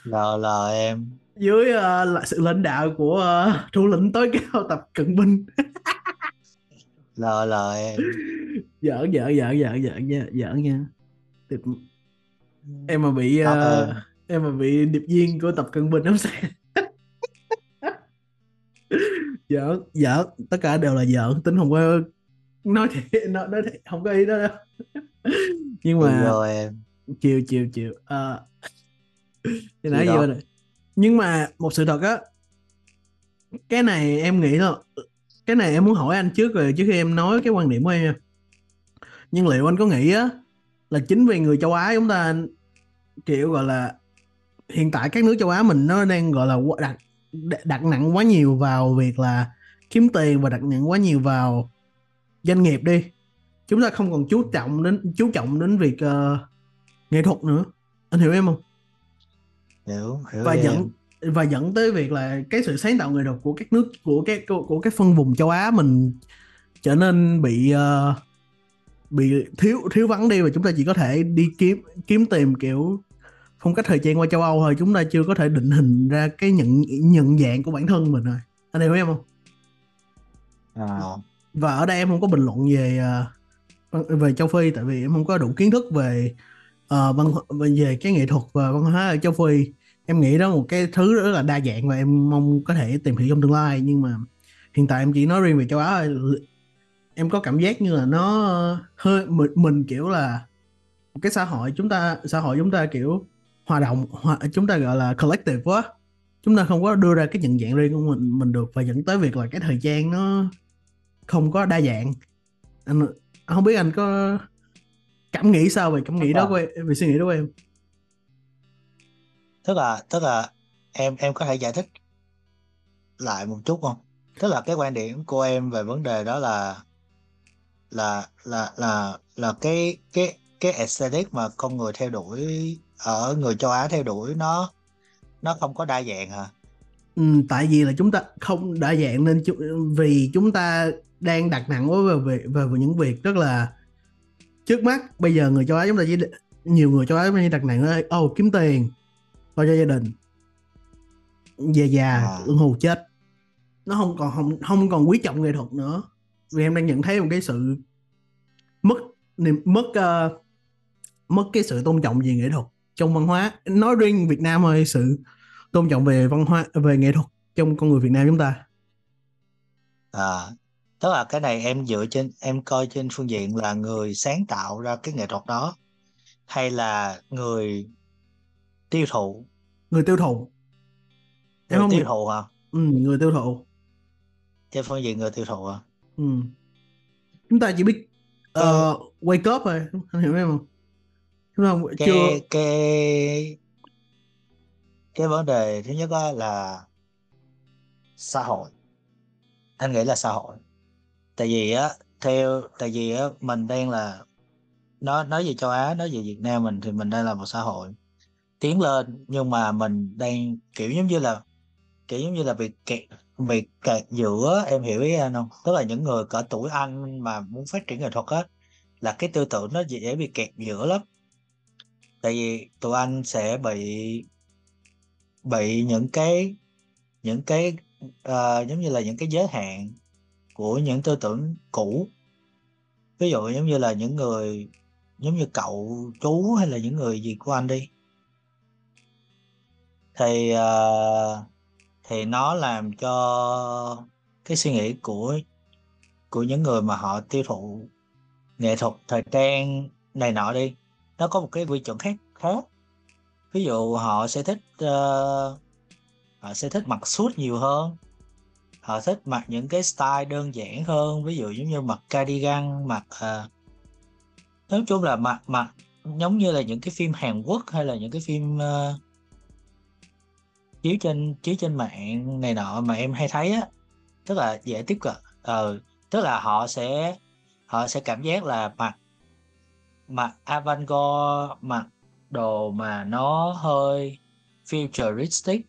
là 0.04 0.37
là 0.37 0.68
em. 0.68 1.07
Dưới 1.37 1.72
uh, 1.76 2.26
sự 2.26 2.40
lãnh 2.40 2.62
đạo 2.62 2.94
của 2.96 3.44
uh, 3.48 3.72
thủ 3.72 3.87
lĩnh 3.87 4.12
tối 4.12 4.31
cao 4.33 4.66
tập 4.68 4.88
cận 4.94 5.16
binh 5.16 5.46
là 7.16 7.44
là 7.44 7.72
em. 7.72 8.00
Giỡn 8.83 9.12
giỡn 9.12 9.37
giỡn 9.37 9.61
giỡn 9.61 9.83
giỡn 9.83 10.09
nha 10.09 10.26
giỡn 10.33 10.62
nha. 10.62 10.87
Điệp... 11.48 11.61
em 12.88 13.02
mà 13.02 13.11
bị 13.11 13.42
uh, 13.42 13.46
em. 13.46 13.94
em 14.26 14.42
mà 14.42 14.50
bị 14.50 14.87
điệp 14.87 15.04
viên 15.09 15.40
của 15.40 15.52
tập 15.52 15.68
cận 15.72 15.90
binh 15.90 16.04
không 16.04 16.18
sao? 16.18 16.33
Giỡn 19.48 19.81
giỡn. 19.92 20.26
Tất 20.50 20.57
cả 20.61 20.76
đều 20.76 20.94
là 20.94 21.04
giỡn. 21.04 21.42
Tính 21.42 21.59
không 21.59 21.70
có 21.70 22.00
nói 22.64 22.88
thì 22.92 23.18
nói, 23.28 23.48
nói 23.48 23.62
thì 23.64 23.78
không 23.90 24.04
có 24.04 24.11
ý 24.11 24.26
đó 24.26 24.38
đâu. 24.38 24.50
Nhưng 25.85 26.00
mà 26.00 26.24
rồi 26.24 26.54
em. 26.54 26.81
Chiều 27.20 27.40
chiều 27.48 27.68
chiều 27.72 27.92
à, 28.04 28.40
thì 29.82 29.90
nãy 29.90 30.06
giờ 30.06 30.26
rồi 30.26 30.37
nhưng 30.96 31.16
mà 31.16 31.48
một 31.58 31.72
sự 31.72 31.84
thật 31.84 32.02
á 32.02 32.18
cái 33.68 33.82
này 33.82 34.20
em 34.20 34.40
nghĩ 34.40 34.58
là 34.58 34.72
cái 35.46 35.56
này 35.56 35.72
em 35.72 35.84
muốn 35.84 35.94
hỏi 35.94 36.16
anh 36.16 36.30
trước 36.34 36.54
rồi 36.54 36.74
trước 36.76 36.84
khi 36.87 36.96
em 36.96 37.14
nói 37.14 37.40
cái 37.44 37.52
quan 37.52 37.68
điểm 37.68 37.84
của 37.84 37.90
em 37.90 38.04
nha. 38.04 38.14
Nhưng 39.32 39.48
liệu 39.48 39.66
anh 39.66 39.76
có 39.76 39.87
nghĩ 39.87 40.12
á 40.12 40.28
là 40.90 41.00
chính 41.08 41.26
vì 41.26 41.38
người 41.38 41.56
châu 41.56 41.72
Á 41.72 41.92
chúng 41.94 42.08
ta 42.08 42.34
kiểu 43.26 43.50
gọi 43.50 43.64
là 43.64 43.94
hiện 44.68 44.90
tại 44.90 45.08
các 45.08 45.24
nước 45.24 45.37
châu 45.38 45.50
Á 45.50 45.62
mình 45.62 45.87
nó 45.87 46.04
đang 46.04 46.32
gọi 46.32 46.46
là 46.46 46.56
đặt 46.76 46.96
đặt 47.64 47.84
nặng 47.84 48.16
quá 48.16 48.22
nhiều 48.22 48.56
vào 48.56 48.94
việc 48.94 49.18
là 49.18 49.46
kiếm 49.90 50.08
tiền 50.12 50.40
và 50.40 50.50
đặt 50.50 50.62
nặng 50.62 50.90
quá 50.90 50.98
nhiều 50.98 51.20
vào 51.20 51.70
doanh 52.42 52.62
nghiệp 52.62 52.82
đi. 52.82 53.04
Chúng 53.68 53.82
ta 53.82 53.90
không 53.90 54.12
còn 54.12 54.28
chú 54.28 54.42
trọng 54.52 54.82
đến 54.82 55.12
chú 55.16 55.30
trọng 55.30 55.61
đến 55.61 55.78
việc 55.78 55.94
uh, 55.94 56.38
nghệ 57.11 57.22
thuật 57.22 57.44
nữa. 57.44 57.64
Anh 58.11 58.20
hiểu 58.20 58.32
em 58.32 58.46
không 58.46 58.61
hiểu 59.88 60.20
hiểu 60.33 60.44
và 60.44 60.55
dẫn 60.55 60.88
và 61.20 61.42
dẫn 61.42 61.74
tới 61.74 61.92
việc 61.92 62.12
là 62.12 62.40
cái 62.51 62.62
sự 62.62 62.77
sáng 62.77 62.98
tạo 62.98 63.11
nghệ 63.11 63.22
thuật 63.24 63.37
của 63.42 63.53
các 63.53 63.72
nước 63.72 63.92
của 64.05 64.22
các 64.27 64.42
của, 64.48 64.62
của 64.62 64.81
các 64.81 64.94
phân 64.96 65.14
vùng 65.14 65.35
châu 65.35 65.51
Á 65.51 65.70
mình 65.70 66.12
trở 66.83 66.94
nên 66.94 67.42
bị 67.42 67.74
uh, 67.74 68.16
bị 69.11 69.44
thiếu 69.59 69.79
thiếu 69.92 70.09
vắng 70.09 70.29
đi 70.29 70.40
và 70.40 70.48
chúng 70.55 70.62
ta 70.62 70.70
chỉ 70.77 70.85
có 70.85 70.94
thể 70.94 71.22
đi 71.22 71.48
kiếm 71.59 71.83
kiếm 72.07 72.27
tìm 72.27 72.55
kiểu 72.55 73.03
phong 73.61 73.74
cách 73.74 73.85
thời 73.87 73.98
trang 73.98 74.18
qua 74.18 74.27
châu 74.31 74.42
Âu 74.42 74.61
thôi. 74.61 74.77
Chúng 74.79 74.94
ta 74.94 75.05
chưa 75.05 75.22
có 75.24 75.35
thể 75.35 75.48
định 75.48 75.70
hình 75.70 76.09
ra 76.09 76.29
cái 76.38 76.53
nhận 76.53 76.83
nhận 76.88 77.38
dạng 77.38 77.62
của 77.62 77.70
bản 77.70 77.87
thân 77.87 78.12
mình 78.12 78.24
rồi. 78.24 78.37
Anh 78.72 78.83
hiểu 78.83 78.94
em 78.94 79.07
không? 79.07 79.22
À. 80.74 81.01
và 81.55 81.77
ở 81.77 81.87
đây 81.87 81.98
em 81.98 82.09
không 82.09 82.20
có 82.20 82.27
bình 82.27 82.40
luận 82.40 82.59
về 82.74 83.01
uh, 83.92 84.09
về 84.09 84.33
châu 84.33 84.48
Phi 84.48 84.70
tại 84.70 84.85
vì 84.85 85.03
em 85.03 85.12
không 85.12 85.24
có 85.24 85.38
đủ 85.38 85.53
kiến 85.57 85.70
thức 85.70 85.85
về 85.92 86.35
uh, 86.85 87.16
văn 87.16 87.27
về 87.77 87.98
cái 88.01 88.12
nghệ 88.12 88.27
thuật 88.27 88.42
và 88.53 88.72
văn 88.72 88.83
hóa 88.83 89.09
ở 89.09 89.16
châu 89.16 89.33
Phi 89.33 89.72
em 90.09 90.21
nghĩ 90.21 90.38
đó 90.38 90.51
một 90.51 90.66
cái 90.68 90.87
thứ 90.92 91.14
rất 91.14 91.31
là 91.31 91.42
đa 91.42 91.61
dạng 91.61 91.88
và 91.88 91.97
em 91.97 92.31
mong 92.31 92.64
có 92.64 92.75
thể 92.75 92.99
tìm 93.05 93.16
hiểu 93.16 93.29
trong 93.29 93.42
tương 93.42 93.53
lai 93.53 93.81
nhưng 93.81 94.03
mà 94.03 94.16
hiện 94.75 94.87
tại 94.87 95.03
em 95.03 95.12
chỉ 95.12 95.27
nói 95.27 95.40
riêng 95.42 95.59
về 95.59 95.66
châu 95.66 95.79
Á 95.79 96.07
em 97.14 97.31
có 97.31 97.40
cảm 97.40 97.59
giác 97.59 97.83
như 97.83 97.97
là 97.97 98.07
nó 98.07 98.81
hơi 98.97 99.27
mình, 99.27 99.51
mình 99.55 99.85
kiểu 99.85 100.09
là 100.09 100.47
một 101.14 101.21
cái 101.23 101.33
xã 101.33 101.44
hội 101.44 101.73
chúng 101.77 101.88
ta 101.88 102.16
xã 102.25 102.40
hội 102.40 102.57
chúng 102.59 102.71
ta 102.71 102.87
kiểu 102.87 103.27
hòa 103.66 103.81
động 103.81 104.07
hòa, 104.11 104.38
chúng 104.53 104.66
ta 104.66 104.77
gọi 104.79 104.97
là 104.97 105.14
collective 105.14 105.62
quá. 105.64 105.83
Chúng 106.42 106.57
ta 106.57 106.64
không 106.64 106.83
có 106.83 106.94
đưa 106.94 107.14
ra 107.14 107.27
cái 107.27 107.42
nhận 107.42 107.59
dạng 107.59 107.75
riêng 107.75 107.92
của 107.92 108.14
mình 108.14 108.38
mình 108.38 108.53
được 108.53 108.71
và 108.75 108.83
dẫn 108.83 109.05
tới 109.05 109.18
việc 109.18 109.37
là 109.37 109.47
cái 109.47 109.61
thời 109.61 109.79
gian 109.79 110.11
nó 110.11 110.51
không 111.27 111.53
có 111.53 111.66
đa 111.66 111.81
dạng. 111.81 112.12
Anh, 112.85 113.01
anh 113.47 113.55
không 113.55 113.64
biết 113.64 113.75
anh 113.75 113.92
có 113.92 114.38
cảm 115.33 115.51
nghĩ 115.51 115.68
sao 115.68 115.90
về 115.90 116.01
cảm 116.05 116.16
nghĩ 116.16 116.33
đó 116.33 116.47
của 116.49 116.61
em 116.77 116.87
về 116.87 116.94
suy 116.94 117.07
nghĩ 117.07 117.18
đó 117.18 117.25
của 117.25 117.31
em 117.31 117.49
tức 119.68 119.76
là 119.76 120.02
tức 120.09 120.22
là 120.22 120.50
em 120.92 121.16
em 121.18 121.35
có 121.35 121.46
thể 121.46 121.54
giải 121.54 121.72
thích 121.72 121.88
lại 123.18 123.46
một 123.46 123.59
chút 123.64 123.83
không? 123.83 123.96
Tức 124.40 124.48
là 124.48 124.61
cái 124.61 124.76
quan 124.76 124.94
điểm 124.94 125.24
của 125.24 125.42
em 125.42 125.70
về 125.70 125.83
vấn 125.83 126.02
đề 126.02 126.24
đó 126.24 126.38
là 126.38 126.76
là 127.90 128.26
là 128.44 128.72
là 128.76 129.18
là 129.37 129.52
cái 129.61 129.98
cái 130.12 130.38
cái 130.61 130.72
aesthetic 130.72 131.35
mà 131.35 131.48
con 131.57 131.76
người 131.76 131.92
theo 131.92 132.11
đuổi 132.11 132.78
ở 132.98 133.37
người 133.38 133.54
châu 133.54 133.70
Á 133.70 133.88
theo 133.88 134.02
đuổi 134.02 134.35
nó 134.35 134.70
nó 135.42 135.57
không 135.61 135.74
có 135.74 135.85
đa 135.85 136.02
dạng 136.02 136.31
hả? 136.31 136.46
Ừ, 137.16 137.22
tại 137.48 137.66
vì 137.66 137.85
là 137.85 137.92
chúng 137.98 138.11
ta 138.11 138.22
không 138.40 138.81
đa 138.81 138.94
dạng 138.94 139.24
nên 139.24 139.42
vì 139.96 140.31
chúng 140.35 140.52
ta 140.52 140.90
đang 141.20 141.50
đặt 141.50 141.68
nặng 141.68 141.90
quá 141.90 141.98
về 142.07 142.14
về, 142.16 142.44
về, 142.46 142.66
về 142.66 142.78
những 142.78 142.96
việc 142.96 143.22
rất 143.22 143.37
là 143.37 143.72
trước 144.66 144.83
mắt. 144.83 145.20
Bây 145.20 145.35
giờ 145.35 145.50
người 145.50 145.66
châu 145.66 145.76
Á 145.76 145.87
chúng 145.88 145.96
ta 145.96 146.04
chỉ 146.07 146.16
nhiều 146.64 146.90
người 146.90 147.07
châu 147.07 147.18
Á 147.18 147.26
chúng 147.26 147.37
ta 147.37 147.42
chỉ 147.42 147.48
đặt 147.48 147.64
nặng 147.64 148.02
ô 148.09 148.24
oh, 148.24 148.33
kiếm 148.37 148.50
tiền 148.50 148.90
lo 149.59 149.64
cho 149.66 149.75
gia 149.75 149.85
đình. 149.85 150.12
Về 151.75 151.87
già 151.87 152.11
à. 152.11 152.38
hù 152.47 152.77
chết. 152.81 153.07
Nó 153.87 153.94
không 153.94 154.16
còn 154.18 154.33
không 154.35 154.61
không 154.61 154.90
còn 154.90 155.09
quý 155.09 155.21
trọng 155.25 155.42
nghệ 155.42 155.53
thuật 155.53 155.73
nữa. 155.73 156.03
Vì 156.53 156.62
em 156.62 156.75
đang 156.75 156.87
nhận 156.87 157.03
thấy 157.03 157.21
một 157.21 157.27
cái 157.31 157.40
sự 157.40 157.77
mất 158.83 158.99
niềm 159.37 159.62
mất 159.64 159.85
uh, 159.88 160.44
mất 161.29 161.44
cái 161.53 161.62
sự 161.62 161.83
tôn 161.85 162.03
trọng 162.03 162.18
về 162.18 162.35
nghệ 162.35 162.49
thuật 162.53 162.66
trong 162.94 163.14
văn 163.14 163.27
hóa. 163.27 163.53
Nói 163.64 163.97
riêng 163.99 164.29
Việt 164.29 164.40
Nam 164.40 164.62
thôi 164.62 164.85
sự 164.87 165.18
tôn 165.73 165.88
trọng 165.88 166.05
về 166.05 166.27
văn 166.27 166.44
hóa 166.44 166.64
về 166.75 166.97
nghệ 166.97 167.12
thuật 167.12 167.27
trong 167.55 167.77
con 167.77 167.90
người 167.90 168.01
Việt 168.01 168.12
Nam 168.12 168.27
chúng 168.27 168.38
ta. 168.38 168.66
À 170.11 170.49
tức 171.01 171.09
là 171.12 171.25
cái 171.25 171.40
này 171.40 171.64
em 171.64 171.87
dựa 171.87 172.07
trên 172.07 172.31
em 172.40 172.62
coi 172.62 172.87
trên 172.87 173.09
phương 173.12 173.31
diện 173.31 173.57
là 173.57 173.73
người 173.73 174.14
sáng 174.14 174.47
tạo 174.47 174.81
ra 174.81 174.97
cái 174.97 175.14
nghệ 175.14 175.27
thuật 175.27 175.47
đó 175.47 175.77
hay 176.47 176.71
là 176.71 177.21
người 177.31 177.87
tiêu 178.90 179.07
thụ. 179.11 179.46
Người 179.90 180.03
tiêu 180.03 180.16
thụ. 180.16 180.51
Em 181.68 181.81
không 181.81 181.90
tiêu 181.90 182.05
thụ 182.05 182.27
hả? 182.27 182.42
Ừ, 182.72 182.79
người 182.79 183.18
tiêu 183.18 183.33
thụ. 183.33 183.66
Trên 184.70 184.85
phương 184.85 185.03
diện 185.03 185.18
người 185.18 185.31
tiêu 185.31 185.44
thụ 185.44 185.64
hả? 185.64 185.79
Ừ. 186.16 186.24
chúng 187.51 187.61
ta 187.61 187.74
chỉ 187.77 187.85
biết 187.85 188.09
uh, 188.59 189.14
wake 189.20 189.57
up 189.57 189.62
thôi 189.64 189.87
anh 190.12 190.22
hiểu 190.22 190.35
em 190.35 190.48
không? 190.48 190.66
Đúng 191.57 191.66
không 191.66 191.87
cái 191.98 192.09
chưa 192.09 192.46
cái 192.51 193.59
cái 195.14 195.29
vấn 195.29 195.46
đề 195.46 195.83
thứ 195.83 195.92
nhất 195.92 196.11
là 196.37 196.85
xã 198.16 198.42
hội. 198.42 198.70
Anh 199.77 199.92
nghĩ 199.92 200.05
là 200.05 200.16
xã 200.16 200.31
hội. 200.31 200.57
Tại 201.37 201.48
vì 201.48 201.72
á 201.72 201.90
theo 202.20 202.62
tại 202.79 202.90
vì 202.90 203.11
á 203.11 203.24
mình 203.40 203.66
đang 203.66 203.90
là 203.90 204.24
nói 205.01 205.27
nói 205.27 205.44
về 205.44 205.55
châu 205.55 205.70
Á 205.70 205.94
nói 205.94 206.11
về 206.12 206.22
Việt 206.22 206.38
Nam 206.40 206.62
mình 206.62 206.81
thì 206.81 206.92
mình 206.92 207.11
đang 207.11 207.24
là 207.24 207.35
một 207.35 207.46
xã 207.46 207.61
hội 207.61 207.94
tiến 208.61 208.81
lên 208.81 209.25
nhưng 209.29 209.51
mà 209.51 209.73
mình 209.73 210.18
đang 210.18 210.57
kiểu 210.77 210.90
giống 210.90 211.07
như 211.07 211.18
là 211.18 211.42
kiểu 212.09 212.21
giống 212.21 212.35
như 212.35 212.42
là 212.42 212.55
bị 212.55 212.71
kẹt 212.87 213.01
bị 213.38 213.62
kẹt 213.83 214.03
giữa 214.11 214.64
em 214.66 214.83
hiểu 214.83 215.01
ý 215.01 215.14
anh 215.14 215.33
không? 215.35 215.49
Tức 215.64 215.73
là 215.73 215.83
những 215.83 216.03
người 216.03 216.25
cỡ 216.25 216.42
tuổi 216.51 216.71
anh 216.71 217.21
mà 217.21 217.40
muốn 217.40 217.66
phát 217.66 217.87
triển 217.87 218.01
nghệ 218.01 218.11
thuật 218.11 218.27
á 218.27 218.44
là 219.01 219.16
cái 219.18 219.31
tư 219.31 219.44
tưởng 219.44 219.73
nó 219.73 219.83
dễ 219.88 220.16
bị 220.16 220.27
kẹt 220.27 220.49
giữa 220.57 220.87
lắm. 220.87 221.01
Tại 222.23 222.33
vì 222.33 222.68
tụi 222.81 222.97
anh 222.97 223.25
sẽ 223.25 223.59
bị 223.59 224.25
bị 225.42 225.85
những 225.85 226.09
cái 226.09 226.57
những 227.23 227.42
cái 227.42 227.77
uh, 228.05 228.68
giống 228.68 228.81
như 228.81 228.88
là 228.88 229.01
những 229.01 229.16
cái 229.16 229.29
giới 229.29 229.47
hạn 229.47 229.92
của 230.55 230.79
những 230.79 231.03
tư 231.03 231.16
tưởng 231.16 231.57
cũ. 231.73 232.09
Ví 233.18 233.31
dụ 233.31 233.49
giống 233.51 233.66
như 233.66 233.79
là 233.79 233.92
những 233.92 234.16
người 234.16 234.68
giống 235.18 235.37
như 235.37 235.47
cậu 235.53 236.11
chú 236.21 236.55
hay 236.55 236.66
là 236.66 236.79
những 236.79 236.97
người 236.97 237.21
gì 237.21 237.37
của 237.38 237.53
anh 237.53 237.66
đi 237.66 237.88
thì 240.18 240.54
uh, 240.54 241.38
thì 242.04 242.24
nó 242.24 242.54
làm 242.54 242.92
cho 242.92 244.04
cái 244.44 244.57
suy 244.57 244.72
nghĩ 244.72 244.92
của 244.92 245.38
của 246.31 246.42
những 246.42 246.62
người 246.62 246.83
mà 246.83 246.96
họ 246.96 247.20
tiêu 247.20 247.42
thụ 247.46 247.81
nghệ 248.59 248.76
thuật 248.76 248.92
thời 249.09 249.22
trang 249.31 249.88
này 250.14 250.33
nọ 250.33 250.52
đi 250.52 250.74
nó 251.18 251.28
có 251.28 251.40
một 251.40 251.48
cái 251.52 251.64
quy 251.64 251.78
chuẩn 251.78 251.98
khác 251.98 252.16
khác 252.35 252.64
ví 253.52 253.64
dụ 253.64 253.94
họ 253.94 254.26
sẽ 254.26 254.42
thích 254.42 254.59
uh, 254.85 255.59
họ 256.40 256.54
sẽ 256.54 256.68
thích 256.68 256.88
mặc 256.88 257.07
suit 257.07 257.38
nhiều 257.38 257.57
hơn 257.57 257.96
họ 258.81 259.00
thích 259.00 259.20
mặc 259.24 259.44
những 259.48 259.68
cái 259.68 259.83
style 259.83 260.24
đơn 260.24 260.54
giản 260.54 260.85
hơn 260.85 261.24
ví 261.24 261.37
dụ 261.37 261.50
giống 261.50 261.68
như 261.68 261.81
mặc 261.81 262.00
cardigan 262.11 262.88
mặc 262.88 263.07
uh, 263.14 263.50
nói 264.70 264.85
chung 264.87 265.02
là 265.02 265.16
mặc 265.16 265.42
mặc 265.46 265.70
giống 266.04 266.38
như 266.38 266.52
là 266.52 266.61
những 266.61 266.81
cái 266.81 266.94
phim 266.96 267.12
Hàn 267.12 267.42
Quốc 267.42 267.62
hay 267.70 267.85
là 267.85 267.94
những 267.96 268.11
cái 268.11 268.22
phim 268.26 268.57
uh, 268.57 269.08
chiếu 270.83 270.97
trên 271.01 271.35
chiếu 271.43 271.55
trên 271.59 271.75
mạng 271.75 272.41
này 272.41 272.55
nọ 272.55 272.81
mà 272.81 272.95
em 272.95 273.12
hay 273.12 273.29
thấy 273.29 273.53
á 273.53 273.69
tức 274.27 274.35
là 274.35 274.61
dễ 274.64 274.83
tiếp 274.83 274.99
cận. 275.01 275.14
Ờ 275.43 275.81
tức 276.11 276.21
là 276.21 276.41
họ 276.41 276.67
sẽ 276.67 277.17
họ 277.67 277.87
sẽ 277.87 278.01
cảm 278.01 278.23
giác 278.23 278.45
là 278.45 278.75
mặc 278.79 278.97
mặc 280.09 280.37
avant-garde 280.45 281.57
mặc 281.61 281.87
đồ 282.31 282.71
mà 282.71 283.05
nó 283.05 283.53
hơi 283.53 284.19
futuristic, 284.64 285.61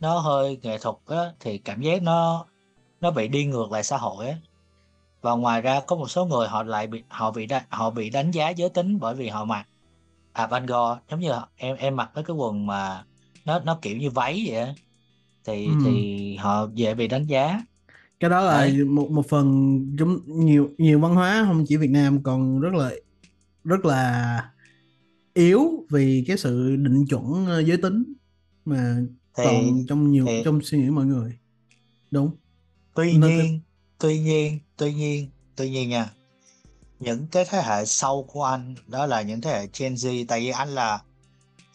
nó 0.00 0.18
hơi 0.18 0.58
nghệ 0.62 0.78
thuật 0.78 0.96
á, 1.06 1.32
thì 1.40 1.58
cảm 1.58 1.80
giác 1.80 2.02
nó 2.02 2.46
nó 3.00 3.10
bị 3.10 3.28
đi 3.28 3.44
ngược 3.44 3.72
lại 3.72 3.84
xã 3.84 3.96
hội 3.96 4.28
á. 4.28 4.36
Và 5.20 5.32
ngoài 5.32 5.62
ra 5.62 5.80
có 5.86 5.96
một 5.96 6.10
số 6.10 6.24
người 6.24 6.48
họ 6.48 6.62
lại 6.62 6.86
bị, 6.86 7.02
họ 7.08 7.30
bị 7.30 7.48
họ 7.68 7.90
bị 7.90 8.10
đánh 8.10 8.30
giá 8.30 8.48
giới 8.48 8.68
tính 8.68 8.98
bởi 9.00 9.14
vì 9.14 9.28
họ 9.28 9.44
mặc 9.44 9.66
avant-garde 10.34 10.96
giống 11.10 11.20
như 11.20 11.32
em 11.56 11.76
em 11.76 11.96
mặc 11.96 12.10
cái 12.14 12.24
cái 12.24 12.36
quần 12.36 12.66
mà 12.66 13.04
nó 13.46 13.58
nó 13.58 13.78
kiểu 13.82 13.96
như 13.96 14.10
váy 14.10 14.46
vậy 14.50 14.74
thì 15.44 15.66
ừ. 15.66 15.72
thì 15.84 16.36
họ 16.36 16.68
dễ 16.74 16.94
bị 16.94 17.08
đánh 17.08 17.26
giá. 17.26 17.62
Cái 18.20 18.30
đó 18.30 18.40
là 18.40 18.60
Đấy. 18.60 18.84
một 18.84 19.10
một 19.10 19.28
phần 19.28 19.78
chúng 19.98 20.20
nhiều 20.26 20.70
nhiều 20.78 21.00
văn 21.00 21.14
hóa 21.14 21.44
không 21.46 21.64
chỉ 21.68 21.76
Việt 21.76 21.90
Nam 21.90 22.22
còn 22.22 22.60
rất 22.60 22.74
là 22.74 22.90
rất 23.64 23.84
là 23.84 24.50
yếu 25.34 25.84
vì 25.90 26.24
cái 26.26 26.38
sự 26.38 26.76
định 26.76 27.06
chuẩn 27.06 27.46
ờ, 27.46 27.60
giới 27.60 27.76
tính 27.76 28.04
mà 28.64 28.96
thì, 29.36 29.44
còn 29.44 29.86
trong 29.88 30.10
nhiều 30.10 30.24
thì, 30.26 30.42
trong 30.44 30.60
suy 30.62 30.78
nghĩ 30.78 30.90
mọi 30.90 31.06
người. 31.06 31.38
Đúng. 32.10 32.30
Tuy 32.94 33.12
Nên 33.12 33.20
nhiên 33.20 33.38
cái... 33.38 33.60
tuy 33.98 34.18
nhiên 34.18 34.58
tuy 34.76 34.94
nhiên 34.94 35.30
tuy 35.56 35.70
nhiên 35.70 35.88
nha. 35.88 36.10
Những 37.00 37.26
cái 37.26 37.44
thế 37.50 37.62
hệ 37.62 37.84
sau 37.84 38.22
của 38.22 38.44
anh 38.44 38.74
đó 38.86 39.06
là 39.06 39.22
những 39.22 39.40
thế 39.40 39.50
hệ 39.50 39.68
Gen 39.78 39.94
Z 39.94 40.24
tại 40.28 40.40
vì 40.40 40.48
anh 40.48 40.68
là 40.68 41.02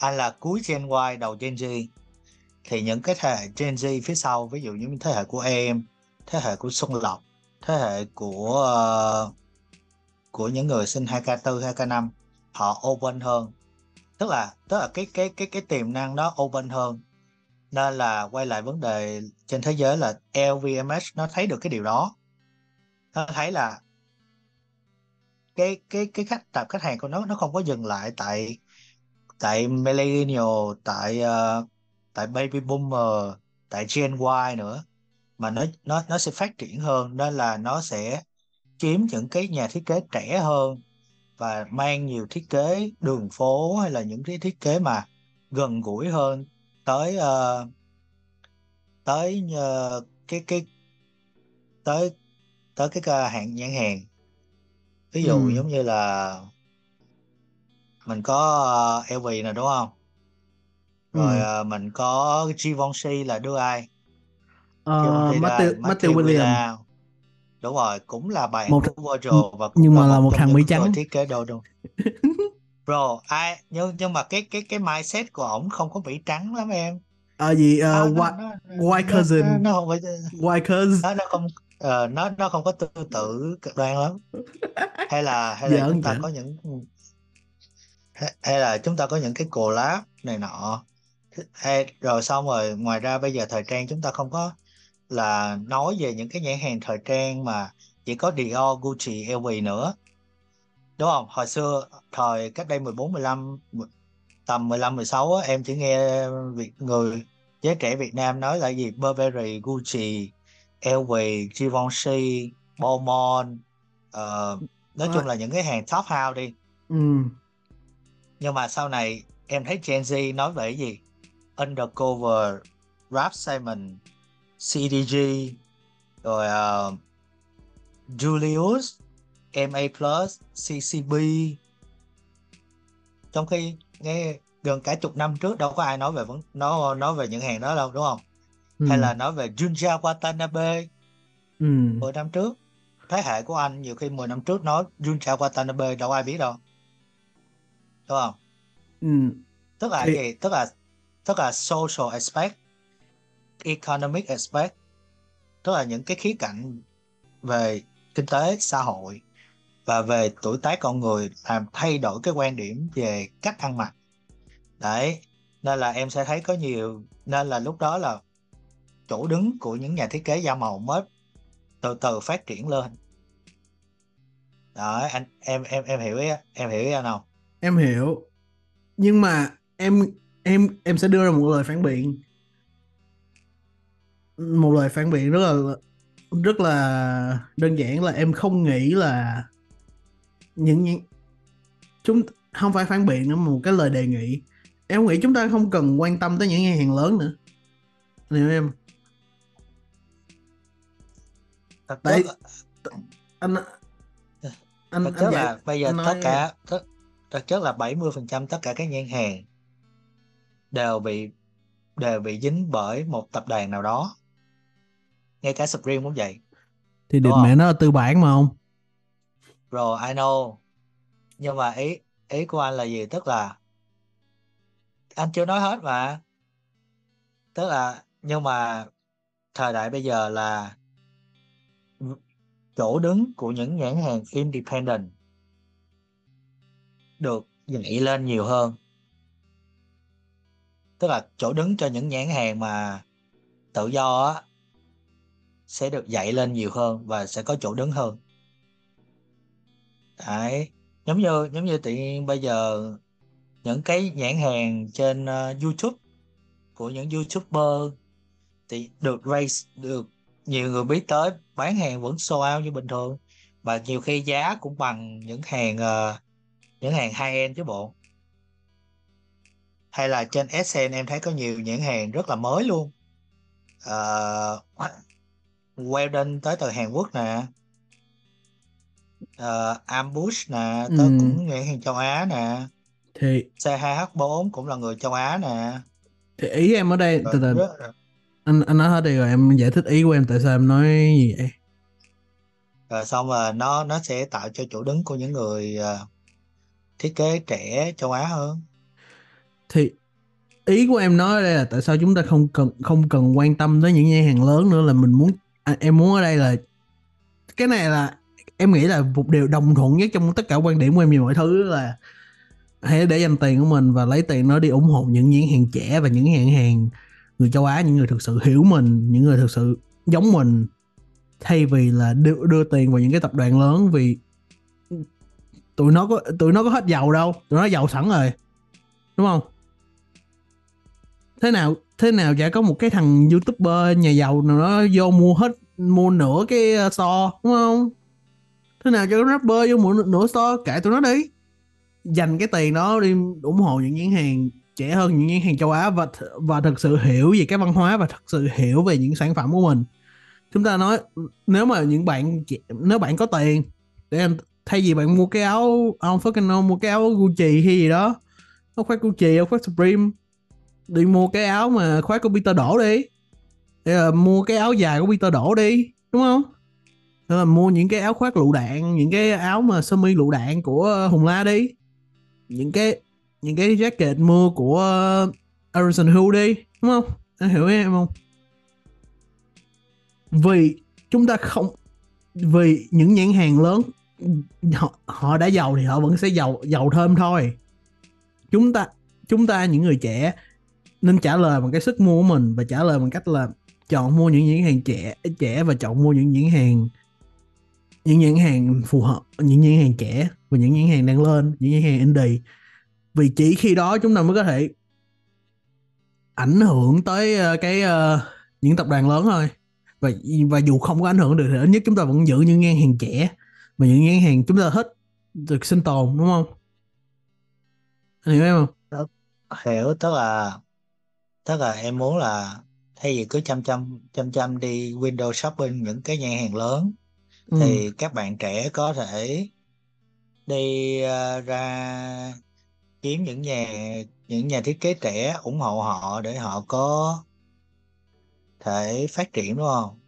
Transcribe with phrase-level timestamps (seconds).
[0.02, 1.86] anh là cuối Gen Y đầu Gen Z
[2.64, 5.40] thì những cái thế hệ Gen Z phía sau ví dụ như thế hệ của
[5.40, 5.84] em
[6.26, 7.22] thế hệ của Xuân Lộc
[7.62, 9.34] thế hệ của uh,
[10.32, 12.08] của những người sinh 2k4 2k5
[12.52, 13.52] họ open hơn.
[14.18, 17.00] Tức là tức là cái cái cái cái tiềm năng đó open hơn.
[17.70, 21.70] Nên là quay lại vấn đề trên thế giới là LVMH nó thấy được cái
[21.70, 22.16] điều đó.
[23.14, 23.80] Nó thấy là
[25.56, 28.58] cái cái cái khách tập khách hàng của nó nó không có dừng lại tại
[29.42, 31.68] tại millennial tại uh,
[32.14, 33.34] tại baby boomer
[33.68, 34.16] tại gen
[34.48, 34.84] Y nữa
[35.38, 38.22] mà nó nó nó sẽ phát triển hơn nên là nó sẽ
[38.78, 40.80] kiếm những cái nhà thiết kế trẻ hơn
[41.38, 45.06] và mang nhiều thiết kế đường phố hay là những cái thiết kế mà
[45.50, 46.44] gần gũi hơn
[46.84, 47.68] tới uh,
[49.04, 50.66] tới uh, cái cái
[51.84, 52.12] tới
[52.74, 54.00] tới cái hạng nhãn hàng
[55.12, 55.54] ví dụ ừ.
[55.54, 56.40] giống như là
[58.06, 59.88] mình có uh, LV nè đúng không?
[61.12, 61.60] Rồi ừ.
[61.60, 63.88] uh, mình có Givenchy là đưa ai?
[64.82, 64.92] Uh,
[65.42, 66.24] Matthew, Matthew William.
[66.24, 66.76] William
[67.62, 70.52] đúng rồi cũng là bạn một của Virgil và cũng nhưng mà là một thằng
[70.52, 70.92] Mỹ trắng.
[70.92, 71.60] thiết kế đồ đúng
[72.86, 76.54] bro ai nhưng nhưng mà cái cái cái mindset của ổng không có Mỹ trắng
[76.54, 77.00] lắm em.
[77.36, 77.84] À gì uh,
[78.16, 79.40] white, nó, white cousin.
[79.40, 80.00] nó, nó không phải
[80.32, 81.00] white cousin.
[81.02, 81.46] nó nó không
[81.84, 84.18] uh, nó nó không có tư tưởng cực đoan lắm.
[85.08, 86.56] Hay là hay là chúng ta có những
[88.42, 90.84] hay là chúng ta có những cái collab này nọ.
[91.52, 94.52] Hay rồi xong rồi ngoài ra bây giờ thời trang chúng ta không có
[95.08, 97.70] là nói về những cái nhãn hàng thời trang mà
[98.04, 99.94] chỉ có Dior, Gucci, LV nữa.
[100.98, 101.26] Đúng không?
[101.28, 103.58] Hồi xưa thời cách đây 14 15
[104.46, 107.22] tầm 15 16 á, em chỉ nghe việc người
[107.62, 108.90] giới trẻ Việt Nam nói là gì?
[108.90, 110.30] Burberry, Gucci,
[110.82, 111.12] LV,
[111.54, 113.58] Givenchy, Balmain
[114.08, 114.62] uh,
[114.94, 115.12] nói à.
[115.14, 116.54] chung là những cái hàng top house đi.
[116.88, 116.96] Ừ.
[118.42, 120.98] nhưng mà sau này em thấy Gen Z nói về cái gì
[121.56, 122.54] Undercover,
[123.10, 123.96] Rap Simon,
[124.58, 125.16] CDG,
[126.22, 126.98] rồi uh,
[128.18, 128.98] Julius,
[129.70, 131.14] MA Plus, CCB.
[133.32, 136.96] Trong khi nghe gần cả chục năm trước đâu có ai nói về vấn nói
[136.96, 138.20] nói về những hàng đó đâu đúng không?
[138.78, 138.86] Ừ.
[138.88, 140.86] Hay là nói về Junja Watanabe.
[141.60, 141.66] Ừ.
[142.00, 142.58] 10 năm trước.
[143.08, 146.38] Thế hệ của anh nhiều khi 10 năm trước nói Junja Watanabe đâu ai biết
[146.38, 146.54] đâu.
[148.08, 148.34] Đúng không?
[149.00, 149.40] Ừ.
[149.78, 150.12] Tức là Thì...
[150.12, 150.34] gì?
[150.40, 150.66] Tức là
[151.24, 152.54] tức là social aspect
[153.64, 154.74] economic aspect
[155.62, 156.82] tức là những cái khía cạnh
[157.42, 157.82] về
[158.14, 159.20] kinh tế xã hội
[159.84, 163.76] và về tuổi tác con người làm thay đổi cái quan điểm về cách ăn
[163.76, 163.94] mặc
[164.78, 165.20] đấy
[165.62, 168.20] nên là em sẽ thấy có nhiều nên là lúc đó là
[169.08, 171.02] chỗ đứng của những nhà thiết kế da màu mới
[171.80, 172.96] từ từ phát triển lên
[174.74, 177.20] đó anh em em em hiểu ý em hiểu ý anh không
[177.62, 178.26] em hiểu.
[178.96, 180.06] Nhưng mà em
[180.42, 182.22] em em sẽ đưa ra một lời phản biện.
[184.36, 185.76] Một lời phản biện rất là
[186.42, 189.44] rất là đơn giản là em không nghĩ là
[190.56, 191.00] những những
[192.02, 194.40] chúng không phải phản biện nữa một cái lời đề nghị.
[194.86, 197.34] Em nghĩ chúng ta không cần quan tâm tới những nhà hàng lớn nữa.
[198.30, 198.70] Hiểu em?
[202.02, 202.24] Tại
[203.38, 203.54] anh
[204.90, 206.06] anh thực chất là bây giờ nói...
[206.14, 206.52] tất cả
[207.32, 209.44] thực chất là 70% tất cả các nhãn hàng
[210.70, 211.30] đều bị
[211.96, 214.16] đều bị dính bởi một tập đoàn nào đó.
[215.42, 216.40] Ngay cả Supreme cũng vậy.
[217.08, 218.48] Thì định mẹ nó là tư bản mà không?
[219.70, 220.56] Rồi I know.
[221.38, 223.06] Nhưng mà ý ý của anh là gì?
[223.06, 223.56] Tức là
[225.14, 226.20] anh chưa nói hết mà.
[227.54, 228.86] Tức là nhưng mà
[229.54, 230.76] thời đại bây giờ là
[232.76, 235.11] chỗ đứng của những nhãn hàng independent
[237.22, 238.74] được dậy lên nhiều hơn.
[240.98, 243.02] Tức là chỗ đứng cho những nhãn hàng mà
[243.72, 244.42] tự do á
[245.66, 248.18] sẽ được dậy lên nhiều hơn và sẽ có chỗ đứng hơn.
[250.26, 250.68] Đấy
[251.06, 252.92] giống như giống như tự nhiên bây giờ
[253.64, 255.96] những cái nhãn hàng trên uh, YouTube
[256.74, 257.98] của những YouTuber
[258.68, 260.06] thì được raise được
[260.46, 263.18] nhiều người biết tới bán hàng vẫn sold out như bình thường
[263.62, 266.22] và nhiều khi giá cũng bằng những hàng uh,
[266.82, 267.94] những hàng high end chứ bộ.
[269.90, 272.90] Hay là trên SN em thấy có nhiều nhãn hàng rất là mới luôn.
[273.86, 274.62] Uh,
[275.76, 277.42] Weldon tới từ Hàn Quốc nè.
[279.42, 281.16] Uh, Ambush nè tới Ừ.
[281.20, 282.60] cũng nhãn hàng châu Á nè.
[283.14, 285.72] Thì C2H4 cũng là người châu Á nè.
[286.38, 287.54] Thì ý em ở đây từ từ.
[287.54, 287.76] Rất-
[288.44, 290.68] anh anh nói hết đi rồi em giải thích ý của em tại sao em
[290.68, 291.50] nói gì vậy
[292.90, 296.06] rồi xong rồi nó nó sẽ tạo cho chỗ đứng của những người ờ,
[297.02, 298.60] thiết kế trẻ châu Á hơn?
[299.68, 299.90] Thì
[300.64, 303.38] ý của em nói ở đây là tại sao chúng ta không cần không cần
[303.38, 305.30] quan tâm tới những nhãn hàng lớn nữa là mình muốn
[305.64, 306.56] à, em muốn ở đây là
[307.56, 308.16] cái này là
[308.56, 311.10] em nghĩ là một điều đồng thuận nhất trong tất cả quan điểm của em
[311.10, 311.96] về mọi thứ là
[312.82, 315.42] hãy để dành tiền của mình và lấy tiền nó đi ủng hộ những nhãn
[315.52, 316.88] hàng trẻ và những nhãn hàng
[317.38, 320.66] người châu Á những người thực sự hiểu mình những người thực sự giống mình
[321.40, 324.18] thay vì là đưa, đưa tiền vào những cái tập đoàn lớn vì
[325.76, 327.34] tụi nó có tụi nó có hết dầu đâu.
[327.48, 328.32] Tụi nó dầu sẵn rồi.
[329.16, 329.40] Đúng không?
[331.40, 335.10] Thế nào thế nào chả có một cái thằng youtuber nhà giàu nào nó vô
[335.10, 337.90] mua hết mua nửa cái ờ, so store đúng không?
[338.84, 341.22] Thế nào cho rapper vô mua nửa- so store kệ tụi nó đi.
[342.04, 345.56] Dành cái tiền đó đi ủng hộ những nhãn hàng trẻ hơn, những nhãn hàng
[345.56, 348.48] châu Á và th- và thực sự hiểu về cái văn hóa và thực sự
[348.54, 349.84] hiểu về những sản phẩm của mình.
[350.54, 350.98] Chúng ta nói,
[351.46, 353.62] nếu mà những bạn nếu bạn có tiền
[354.10, 354.36] để anh
[354.66, 357.88] thay vì bạn mua cái áo ông fucking know, mua cái áo Gucci hay gì
[357.88, 358.14] đó
[358.76, 360.10] áo khoác Gucci áo khoác Supreme.
[360.88, 363.04] Đi mua cái áo mà khoác của Peter Đổ đi.
[363.86, 366.42] Hay là mua cái áo dài của Peter Đổ đi đúng không?
[367.28, 370.14] Hay là mua những cái áo khoác lựu đạn những cái áo mà sơ mi
[370.14, 371.68] lựu đạn của ờ, Hùng La đi.
[372.48, 373.00] Những cái
[373.42, 375.32] những cái jacket mua của ờ,
[375.72, 377.04] Harrison Hill đi đúng không?
[377.38, 378.06] Anh hiểu em không?
[380.30, 380.76] Vì
[381.10, 381.74] chúng ta không
[382.34, 383.82] vì những nhãn hàng lớn
[384.72, 387.56] họ, họ đã giàu thì họ vẫn sẽ giàu giàu thêm thôi.
[388.50, 388.86] Chúng ta
[389.28, 390.32] chúng ta những người trẻ
[391.02, 393.48] nên trả lời bằng cái sức mua của mình và trả lời bằng cách là
[393.88, 396.88] chọn mua những nhãn hàng trẻ trẻ và chọn mua những nhãn hàng
[398.04, 401.54] những nhãn hàng phù hợp những nhãn hàng trẻ và những nhãn hàng đang lên
[401.60, 402.40] những nhãn hàng indie.
[403.14, 404.68] Vì chỉ khi đó chúng ta mới có thể
[406.34, 408.20] ảnh hưởng tới ờ, cái uh,
[408.62, 409.48] những tập đoàn lớn thôi.
[410.00, 410.10] Và
[410.48, 412.60] và dù không có ảnh hưởng được thì ít nhất chúng ta vẫn giữ những
[412.60, 413.28] nhãn hàng trẻ
[413.78, 414.86] và những nhãn hàng chúng ta thích
[415.34, 416.46] được sinh tồn đúng không?
[418.20, 419.06] Anh hiểu em không?
[419.64, 420.58] Hiểu tức là
[421.44, 422.60] tức là em muốn là
[422.96, 426.92] thay vì cứ chăm chăm chăm chăm đi window shopping những cái nhãn hàng lớn
[427.50, 427.58] ừ.
[427.60, 429.48] thì các bạn trẻ có thể
[430.46, 432.34] đi ờ, ra
[433.02, 433.66] kiếm những nhà
[434.28, 437.18] những nhà thiết kế trẻ ủng hộ họ để họ có
[438.60, 440.01] thể phát triển đúng không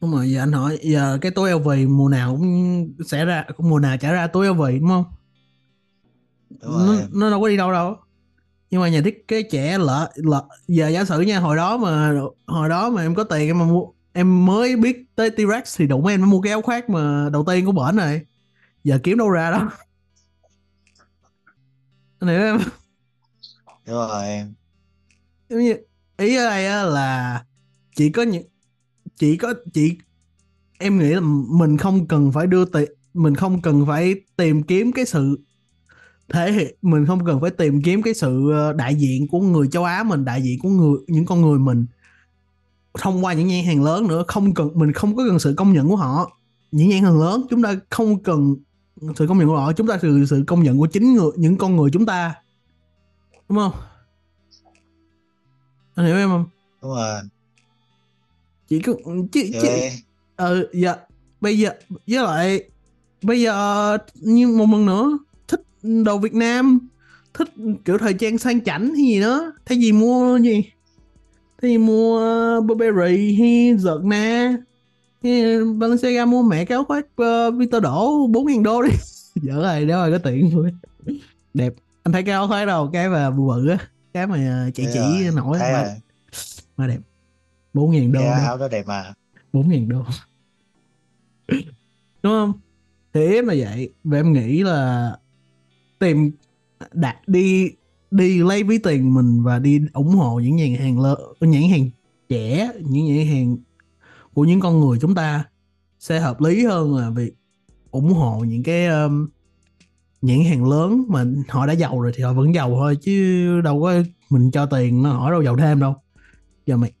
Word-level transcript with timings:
đúng 0.00 0.12
rồi 0.12 0.30
giờ 0.30 0.42
anh 0.42 0.52
hỏi 0.52 0.78
giờ 0.82 1.18
cái 1.20 1.30
túi 1.30 1.50
LV 1.50 1.68
mùa 1.88 2.08
nào 2.08 2.32
cũng 2.32 2.92
sẽ 3.06 3.24
ra 3.24 3.44
mùa 3.58 3.78
nào 3.78 3.96
trả 3.96 4.12
ra 4.12 4.26
túi 4.26 4.46
LV 4.46 4.62
đúng 4.80 4.88
không? 4.88 5.04
Đúng 6.50 6.72
nó, 6.72 6.86
rồi 6.86 7.06
nó 7.12 7.30
đâu 7.30 7.40
có 7.40 7.48
đi 7.48 7.56
đâu 7.56 7.72
đâu. 7.72 7.96
Nhưng 8.70 8.80
mà 8.80 8.88
nhà 8.88 9.00
thiết 9.04 9.28
kế 9.28 9.42
trẻ 9.42 9.78
lỡ 9.78 10.12
lỡ 10.14 10.48
giờ 10.68 10.88
giả 10.88 11.04
sử 11.04 11.20
nha 11.20 11.40
hồi 11.40 11.56
đó 11.56 11.76
mà 11.76 12.20
hồi 12.46 12.68
đó 12.68 12.90
mà 12.90 13.02
em 13.02 13.14
có 13.14 13.24
tiền 13.24 13.48
em 13.48 13.58
mà 13.58 13.64
mua 13.64 13.86
em 14.12 14.46
mới 14.46 14.76
biết 14.76 15.04
tới 15.14 15.30
T-Rex 15.30 15.62
thì 15.76 15.86
đụng 15.86 16.06
em 16.06 16.20
mới 16.20 16.30
mua 16.30 16.40
cái 16.40 16.50
áo 16.50 16.62
khoác 16.62 16.90
mà 16.90 17.28
đầu 17.32 17.44
tiên 17.44 17.66
của 17.66 17.72
bển 17.72 17.96
này. 17.96 18.20
Giờ 18.84 18.98
kiếm 19.02 19.18
đâu 19.18 19.30
ra 19.30 19.50
đó 19.50 19.70
anh 22.20 22.30
hiểu 22.30 22.40
em? 22.40 22.58
Đúng 23.86 23.96
rồi 23.96 25.66
ý 26.18 26.36
ở 26.36 26.44
đây 26.44 26.86
là 26.86 27.44
chỉ 27.96 28.10
có 28.10 28.22
những 28.22 28.46
chỉ 29.16 29.36
có, 29.36 29.54
chỉ, 29.72 29.98
em 30.78 30.98
nghĩ 30.98 31.10
là 31.14 31.20
mình 31.48 31.76
không 31.76 32.06
cần 32.06 32.32
phải 32.32 32.46
đưa 32.46 32.64
tiền 32.64 32.88
mình 33.16 33.34
không 33.34 33.62
cần 33.62 33.86
phải 33.86 34.14
tìm 34.36 34.62
kiếm 34.62 34.92
cái 34.92 35.04
sự 35.04 35.38
thể 36.28 36.52
hiện, 36.52 36.76
mình 36.82 37.06
không 37.06 37.24
cần 37.24 37.40
phải 37.40 37.50
tìm 37.50 37.82
kiếm 37.82 38.02
cái 38.02 38.14
sự 38.14 38.50
ờ, 38.52 38.72
đại 38.72 38.94
diện 38.94 39.28
của 39.28 39.40
người 39.40 39.68
châu 39.68 39.84
Á 39.84 40.02
mình, 40.02 40.24
đại 40.24 40.42
diện 40.42 40.58
của 40.62 40.68
người, 40.68 40.98
những 41.06 41.26
con 41.26 41.40
người 41.40 41.58
mình. 41.58 41.86
Thông 42.98 43.24
qua 43.24 43.32
những 43.32 43.46
nhãn 43.46 43.64
hàng 43.64 43.84
lớn 43.84 44.08
nữa, 44.08 44.24
không 44.28 44.54
cần, 44.54 44.70
mình 44.74 44.92
không 44.92 45.16
có 45.16 45.24
cần 45.28 45.38
sự 45.38 45.54
công 45.56 45.72
nhận 45.72 45.88
của 45.88 45.96
họ. 45.96 46.30
Những 46.70 46.88
nhãn 46.88 47.02
hàng 47.02 47.20
lớn, 47.20 47.46
chúng 47.50 47.62
ta 47.62 47.76
không 47.90 48.22
cần 48.22 48.54
sự 49.16 49.26
công 49.26 49.38
nhận 49.38 49.48
của 49.48 49.56
họ, 49.56 49.72
chúng 49.72 49.86
ta 49.86 49.98
cần 49.98 50.26
sự 50.26 50.44
công 50.46 50.62
nhận 50.62 50.78
của 50.78 50.86
chính 50.86 51.14
người, 51.14 51.30
những 51.36 51.58
con 51.58 51.76
người 51.76 51.90
chúng 51.92 52.06
ta. 52.06 52.34
Đúng 53.48 53.58
không? 53.58 53.72
Anh 55.94 56.06
hiểu 56.06 56.16
em 56.16 56.28
không? 56.28 56.44
Đúng 56.82 56.90
rồi 56.90 57.20
chứ, 58.68 58.80
Hiểu 58.84 59.26
chứ 59.32 59.68
em. 59.68 59.92
ừ 60.36 60.68
dạ. 60.74 60.96
Bây 61.40 61.58
giờ 61.58 61.70
với 62.06 62.22
lại 62.24 62.62
bây 63.22 63.40
giờ 63.40 63.98
như 64.14 64.48
một 64.48 64.66
lần 64.72 64.86
nữa 64.86 65.18
thích 65.48 65.60
đồ 65.82 66.18
Việt 66.18 66.34
Nam 66.34 66.88
thích 67.34 67.48
kiểu 67.84 67.98
thời 67.98 68.14
trang 68.14 68.38
sang 68.38 68.64
chảnh 68.64 68.94
hay 68.94 69.04
gì 69.04 69.20
đó. 69.20 69.52
Thay 69.66 69.78
vì 69.78 69.92
mua 69.92 70.38
gì? 70.38 70.64
Thì 71.62 71.78
mua 71.78 72.20
Burberry 72.60 73.34
hay 73.34 73.76
giật 73.78 74.00
nè 74.04 74.52
hay 75.22 75.64
Balenciaga 75.76 76.24
mua 76.24 76.42
mẹ 76.42 76.64
cái 76.64 76.76
áo 76.76 76.84
khoác 76.84 77.06
uh, 77.22 77.54
Victor 77.54 77.82
đổ 77.82 78.26
bốn 78.26 78.46
ngàn 78.46 78.62
đô 78.62 78.82
đi. 78.82 78.90
Dở 79.34 79.62
rồi 79.62 79.86
đó 79.86 80.08
rồi 80.08 80.18
có 80.18 80.30
tiền 80.30 80.50
thôi. 80.52 80.72
Đẹp. 81.54 81.74
Anh 82.02 82.12
thấy 82.12 82.22
cái 82.22 82.32
áo 82.32 82.48
khoác 82.48 82.64
đâu 82.64 82.90
cái 82.92 83.08
mà 83.08 83.30
bự 83.30 83.42
bự 83.42 83.68
á 83.68 83.78
cái 84.12 84.26
mà 84.26 84.70
chạy 84.74 84.86
chỉ 84.92 85.24
rồi, 85.24 85.34
nổi 85.34 85.58
mà, 85.58 85.82
rồi. 85.82 85.90
mà 86.76 86.86
đẹp 86.86 86.98
bốn 87.76 87.90
ngàn 87.90 88.12
đô 88.12 88.20
Cái 88.20 88.28
đó. 88.28 88.34
áo 88.46 88.58
đó 88.58 88.68
đẹp 88.68 88.86
mà. 88.86 89.12
bốn 89.52 89.68
ngàn 89.68 89.88
đô. 89.88 90.04
Đúng 92.22 92.32
không? 92.32 92.52
Thế 93.14 93.42
mà 93.42 93.54
vậy 93.58 93.92
và 94.04 94.16
em 94.18 94.32
nghĩ 94.32 94.62
là 94.62 95.12
tìm 95.98 96.30
đặt 96.92 97.16
đi 97.28 97.70
đi 98.10 98.42
lấy 98.42 98.62
ví 98.62 98.78
tiền 98.78 99.14
mình 99.14 99.42
và 99.42 99.58
đi 99.58 99.80
ủng 99.92 100.08
hộ 100.08 100.40
những 100.40 100.56
nhãn 100.56 100.74
hàng 100.74 101.00
lớn 101.00 101.18
nhãn 101.40 101.62
hàng 101.70 101.90
trẻ 102.28 102.70
những 102.80 103.06
nhãn 103.06 103.26
hàng 103.26 103.56
của 104.34 104.44
những 104.44 104.60
con 104.60 104.80
người 104.80 104.98
chúng 105.00 105.14
ta 105.14 105.44
sẽ 105.98 106.20
hợp 106.20 106.40
lý 106.40 106.64
hơn 106.64 106.96
là 106.96 107.10
việc 107.10 107.34
ủng 107.90 108.12
hộ 108.12 108.38
những 108.40 108.62
cái 108.62 108.86
um, 108.86 109.28
nhãn 110.22 110.44
hàng 110.44 110.68
lớn 110.68 111.04
mà 111.08 111.24
họ 111.48 111.66
đã 111.66 111.72
giàu 111.72 112.00
rồi 112.00 112.12
thì 112.16 112.22
họ 112.22 112.32
vẫn 112.32 112.54
giàu 112.54 112.70
thôi 112.70 112.96
chứ 113.02 113.60
đâu 113.60 113.82
có 113.82 113.94
mình 114.30 114.50
cho 114.50 114.66
tiền 114.66 115.02
nó 115.02 115.12
hỏi 115.12 115.30
đâu 115.30 115.42
giàu 115.42 115.56
thêm 115.56 115.80
đâu. 115.80 115.94
Giờ 116.66 116.76
mày 116.76 116.92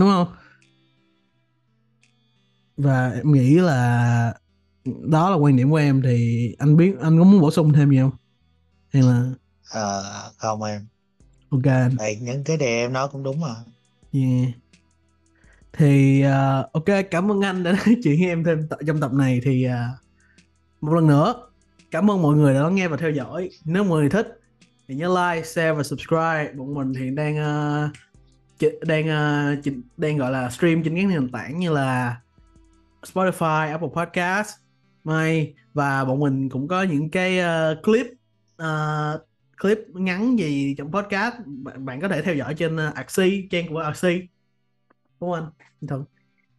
đúng 0.00 0.08
không? 0.10 0.26
Và 2.76 3.10
em 3.10 3.32
nghĩ 3.32 3.54
là 3.54 4.34
đó 4.84 5.30
là 5.30 5.36
quan 5.36 5.56
điểm 5.56 5.70
của 5.70 5.76
em 5.76 6.02
thì 6.02 6.48
anh 6.58 6.76
biết 6.76 6.94
anh 7.00 7.18
có 7.18 7.24
muốn 7.24 7.40
bổ 7.40 7.50
sung 7.50 7.72
thêm 7.72 7.90
gì 7.90 7.98
không? 7.98 8.10
Hay 8.92 9.02
là 9.02 9.30
Ờ, 9.72 10.04
không 10.38 10.62
em. 10.62 10.86
Ok. 11.50 11.66
Anh 11.66 11.94
Tại 11.98 12.18
những 12.22 12.44
cái 12.44 12.56
điều 12.56 12.68
em 12.68 12.92
nói 12.92 13.08
cũng 13.12 13.22
đúng 13.22 13.40
mà. 13.40 13.54
Yeah. 14.12 14.54
thì 15.72 16.22
ờ, 16.22 16.68
ok 16.72 16.84
cảm 17.10 17.30
ơn 17.30 17.40
anh 17.40 17.62
đã 17.62 17.72
nói 17.86 17.96
chuyện 18.04 18.16
với 18.20 18.28
em 18.28 18.44
thêm 18.44 18.58
t- 18.70 18.86
trong 18.86 19.00
tập 19.00 19.12
này. 19.12 19.40
Thì 19.44 19.64
ờ, 19.64 19.78
một 20.80 20.94
lần 20.94 21.06
nữa 21.06 21.34
cảm 21.90 22.10
ơn 22.10 22.22
mọi 22.22 22.36
người 22.36 22.54
đã 22.54 22.62
lắng 22.62 22.74
nghe 22.74 22.88
và 22.88 22.96
theo 22.96 23.10
dõi. 23.10 23.50
Nếu 23.64 23.84
mọi 23.84 24.00
người 24.00 24.10
thích 24.10 24.26
thì 24.88 24.94
nhớ 24.94 25.08
like 25.08 25.46
share 25.46 25.72
và 25.72 25.82
subscribe. 25.82 26.52
Bọn 26.56 26.74
mình 26.74 26.94
hiện 26.94 27.14
đang 27.14 27.34
chi- 27.36 28.00
đang 28.82 29.06
chỉnh- 29.62 29.82
đang 29.96 30.16
gọi 30.18 30.32
là 30.32 30.50
stream 30.50 30.82
trên 30.82 30.96
các 30.96 31.06
nền 31.06 31.30
tảng 31.32 31.58
như 31.58 31.72
là 31.72 32.20
Spotify, 33.02 33.70
Apple 33.70 33.88
Podcast, 33.94 34.48
May 35.04 35.54
và 35.74 36.04
bọn 36.04 36.20
mình 36.20 36.48
cũng 36.48 36.68
có 36.68 36.82
những 36.82 37.10
cái 37.10 37.38
ờ, 37.38 37.80
clip 37.82 38.06
ờ, 38.56 39.24
clip 39.60 39.78
ngắn 39.94 40.38
gì 40.38 40.74
trong 40.78 40.92
podcast. 40.92 41.34
Bạn, 41.46 41.84
bạn 41.84 42.00
có 42.00 42.08
thể 42.08 42.22
theo 42.22 42.34
dõi 42.34 42.54
trên 42.54 42.76
uh, 42.88 42.94
Arxi, 42.94 43.48
trang 43.50 43.68
của 43.68 43.78
Arxi 43.78 44.20
đúng 45.20 45.30
không 45.30 45.32
anh? 45.32 45.50
Anh 45.80 45.88
Thuận? 45.88 46.04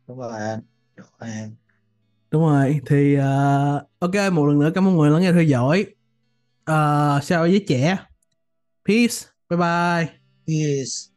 đúng 0.08 0.18
rồi 0.20 0.39
anh. 0.39 0.60
Đúng 0.95 1.08
rồi 1.20 1.30
em 1.32 1.56
Đúng 2.32 2.41
rồi 2.41 2.80
thì 2.86 3.16
ờ, 3.16 3.86
ok 3.99 4.34
một 4.34 4.45
lần 4.45 4.60
nữa 4.60 4.72
cảm 4.76 4.88
ơn 4.88 4.97
mọi 4.97 5.02
người 5.02 5.12
lắng 5.12 5.22
nghe 5.22 5.32
theo 5.32 5.43
dõi. 5.43 5.86
Uh, 6.62 7.24
sao 7.24 7.41
với 7.41 7.66
trẻ. 7.68 7.97
Peace. 8.88 9.16
Bye 9.49 9.58
bye. 9.58 10.14
Yes 10.47 11.11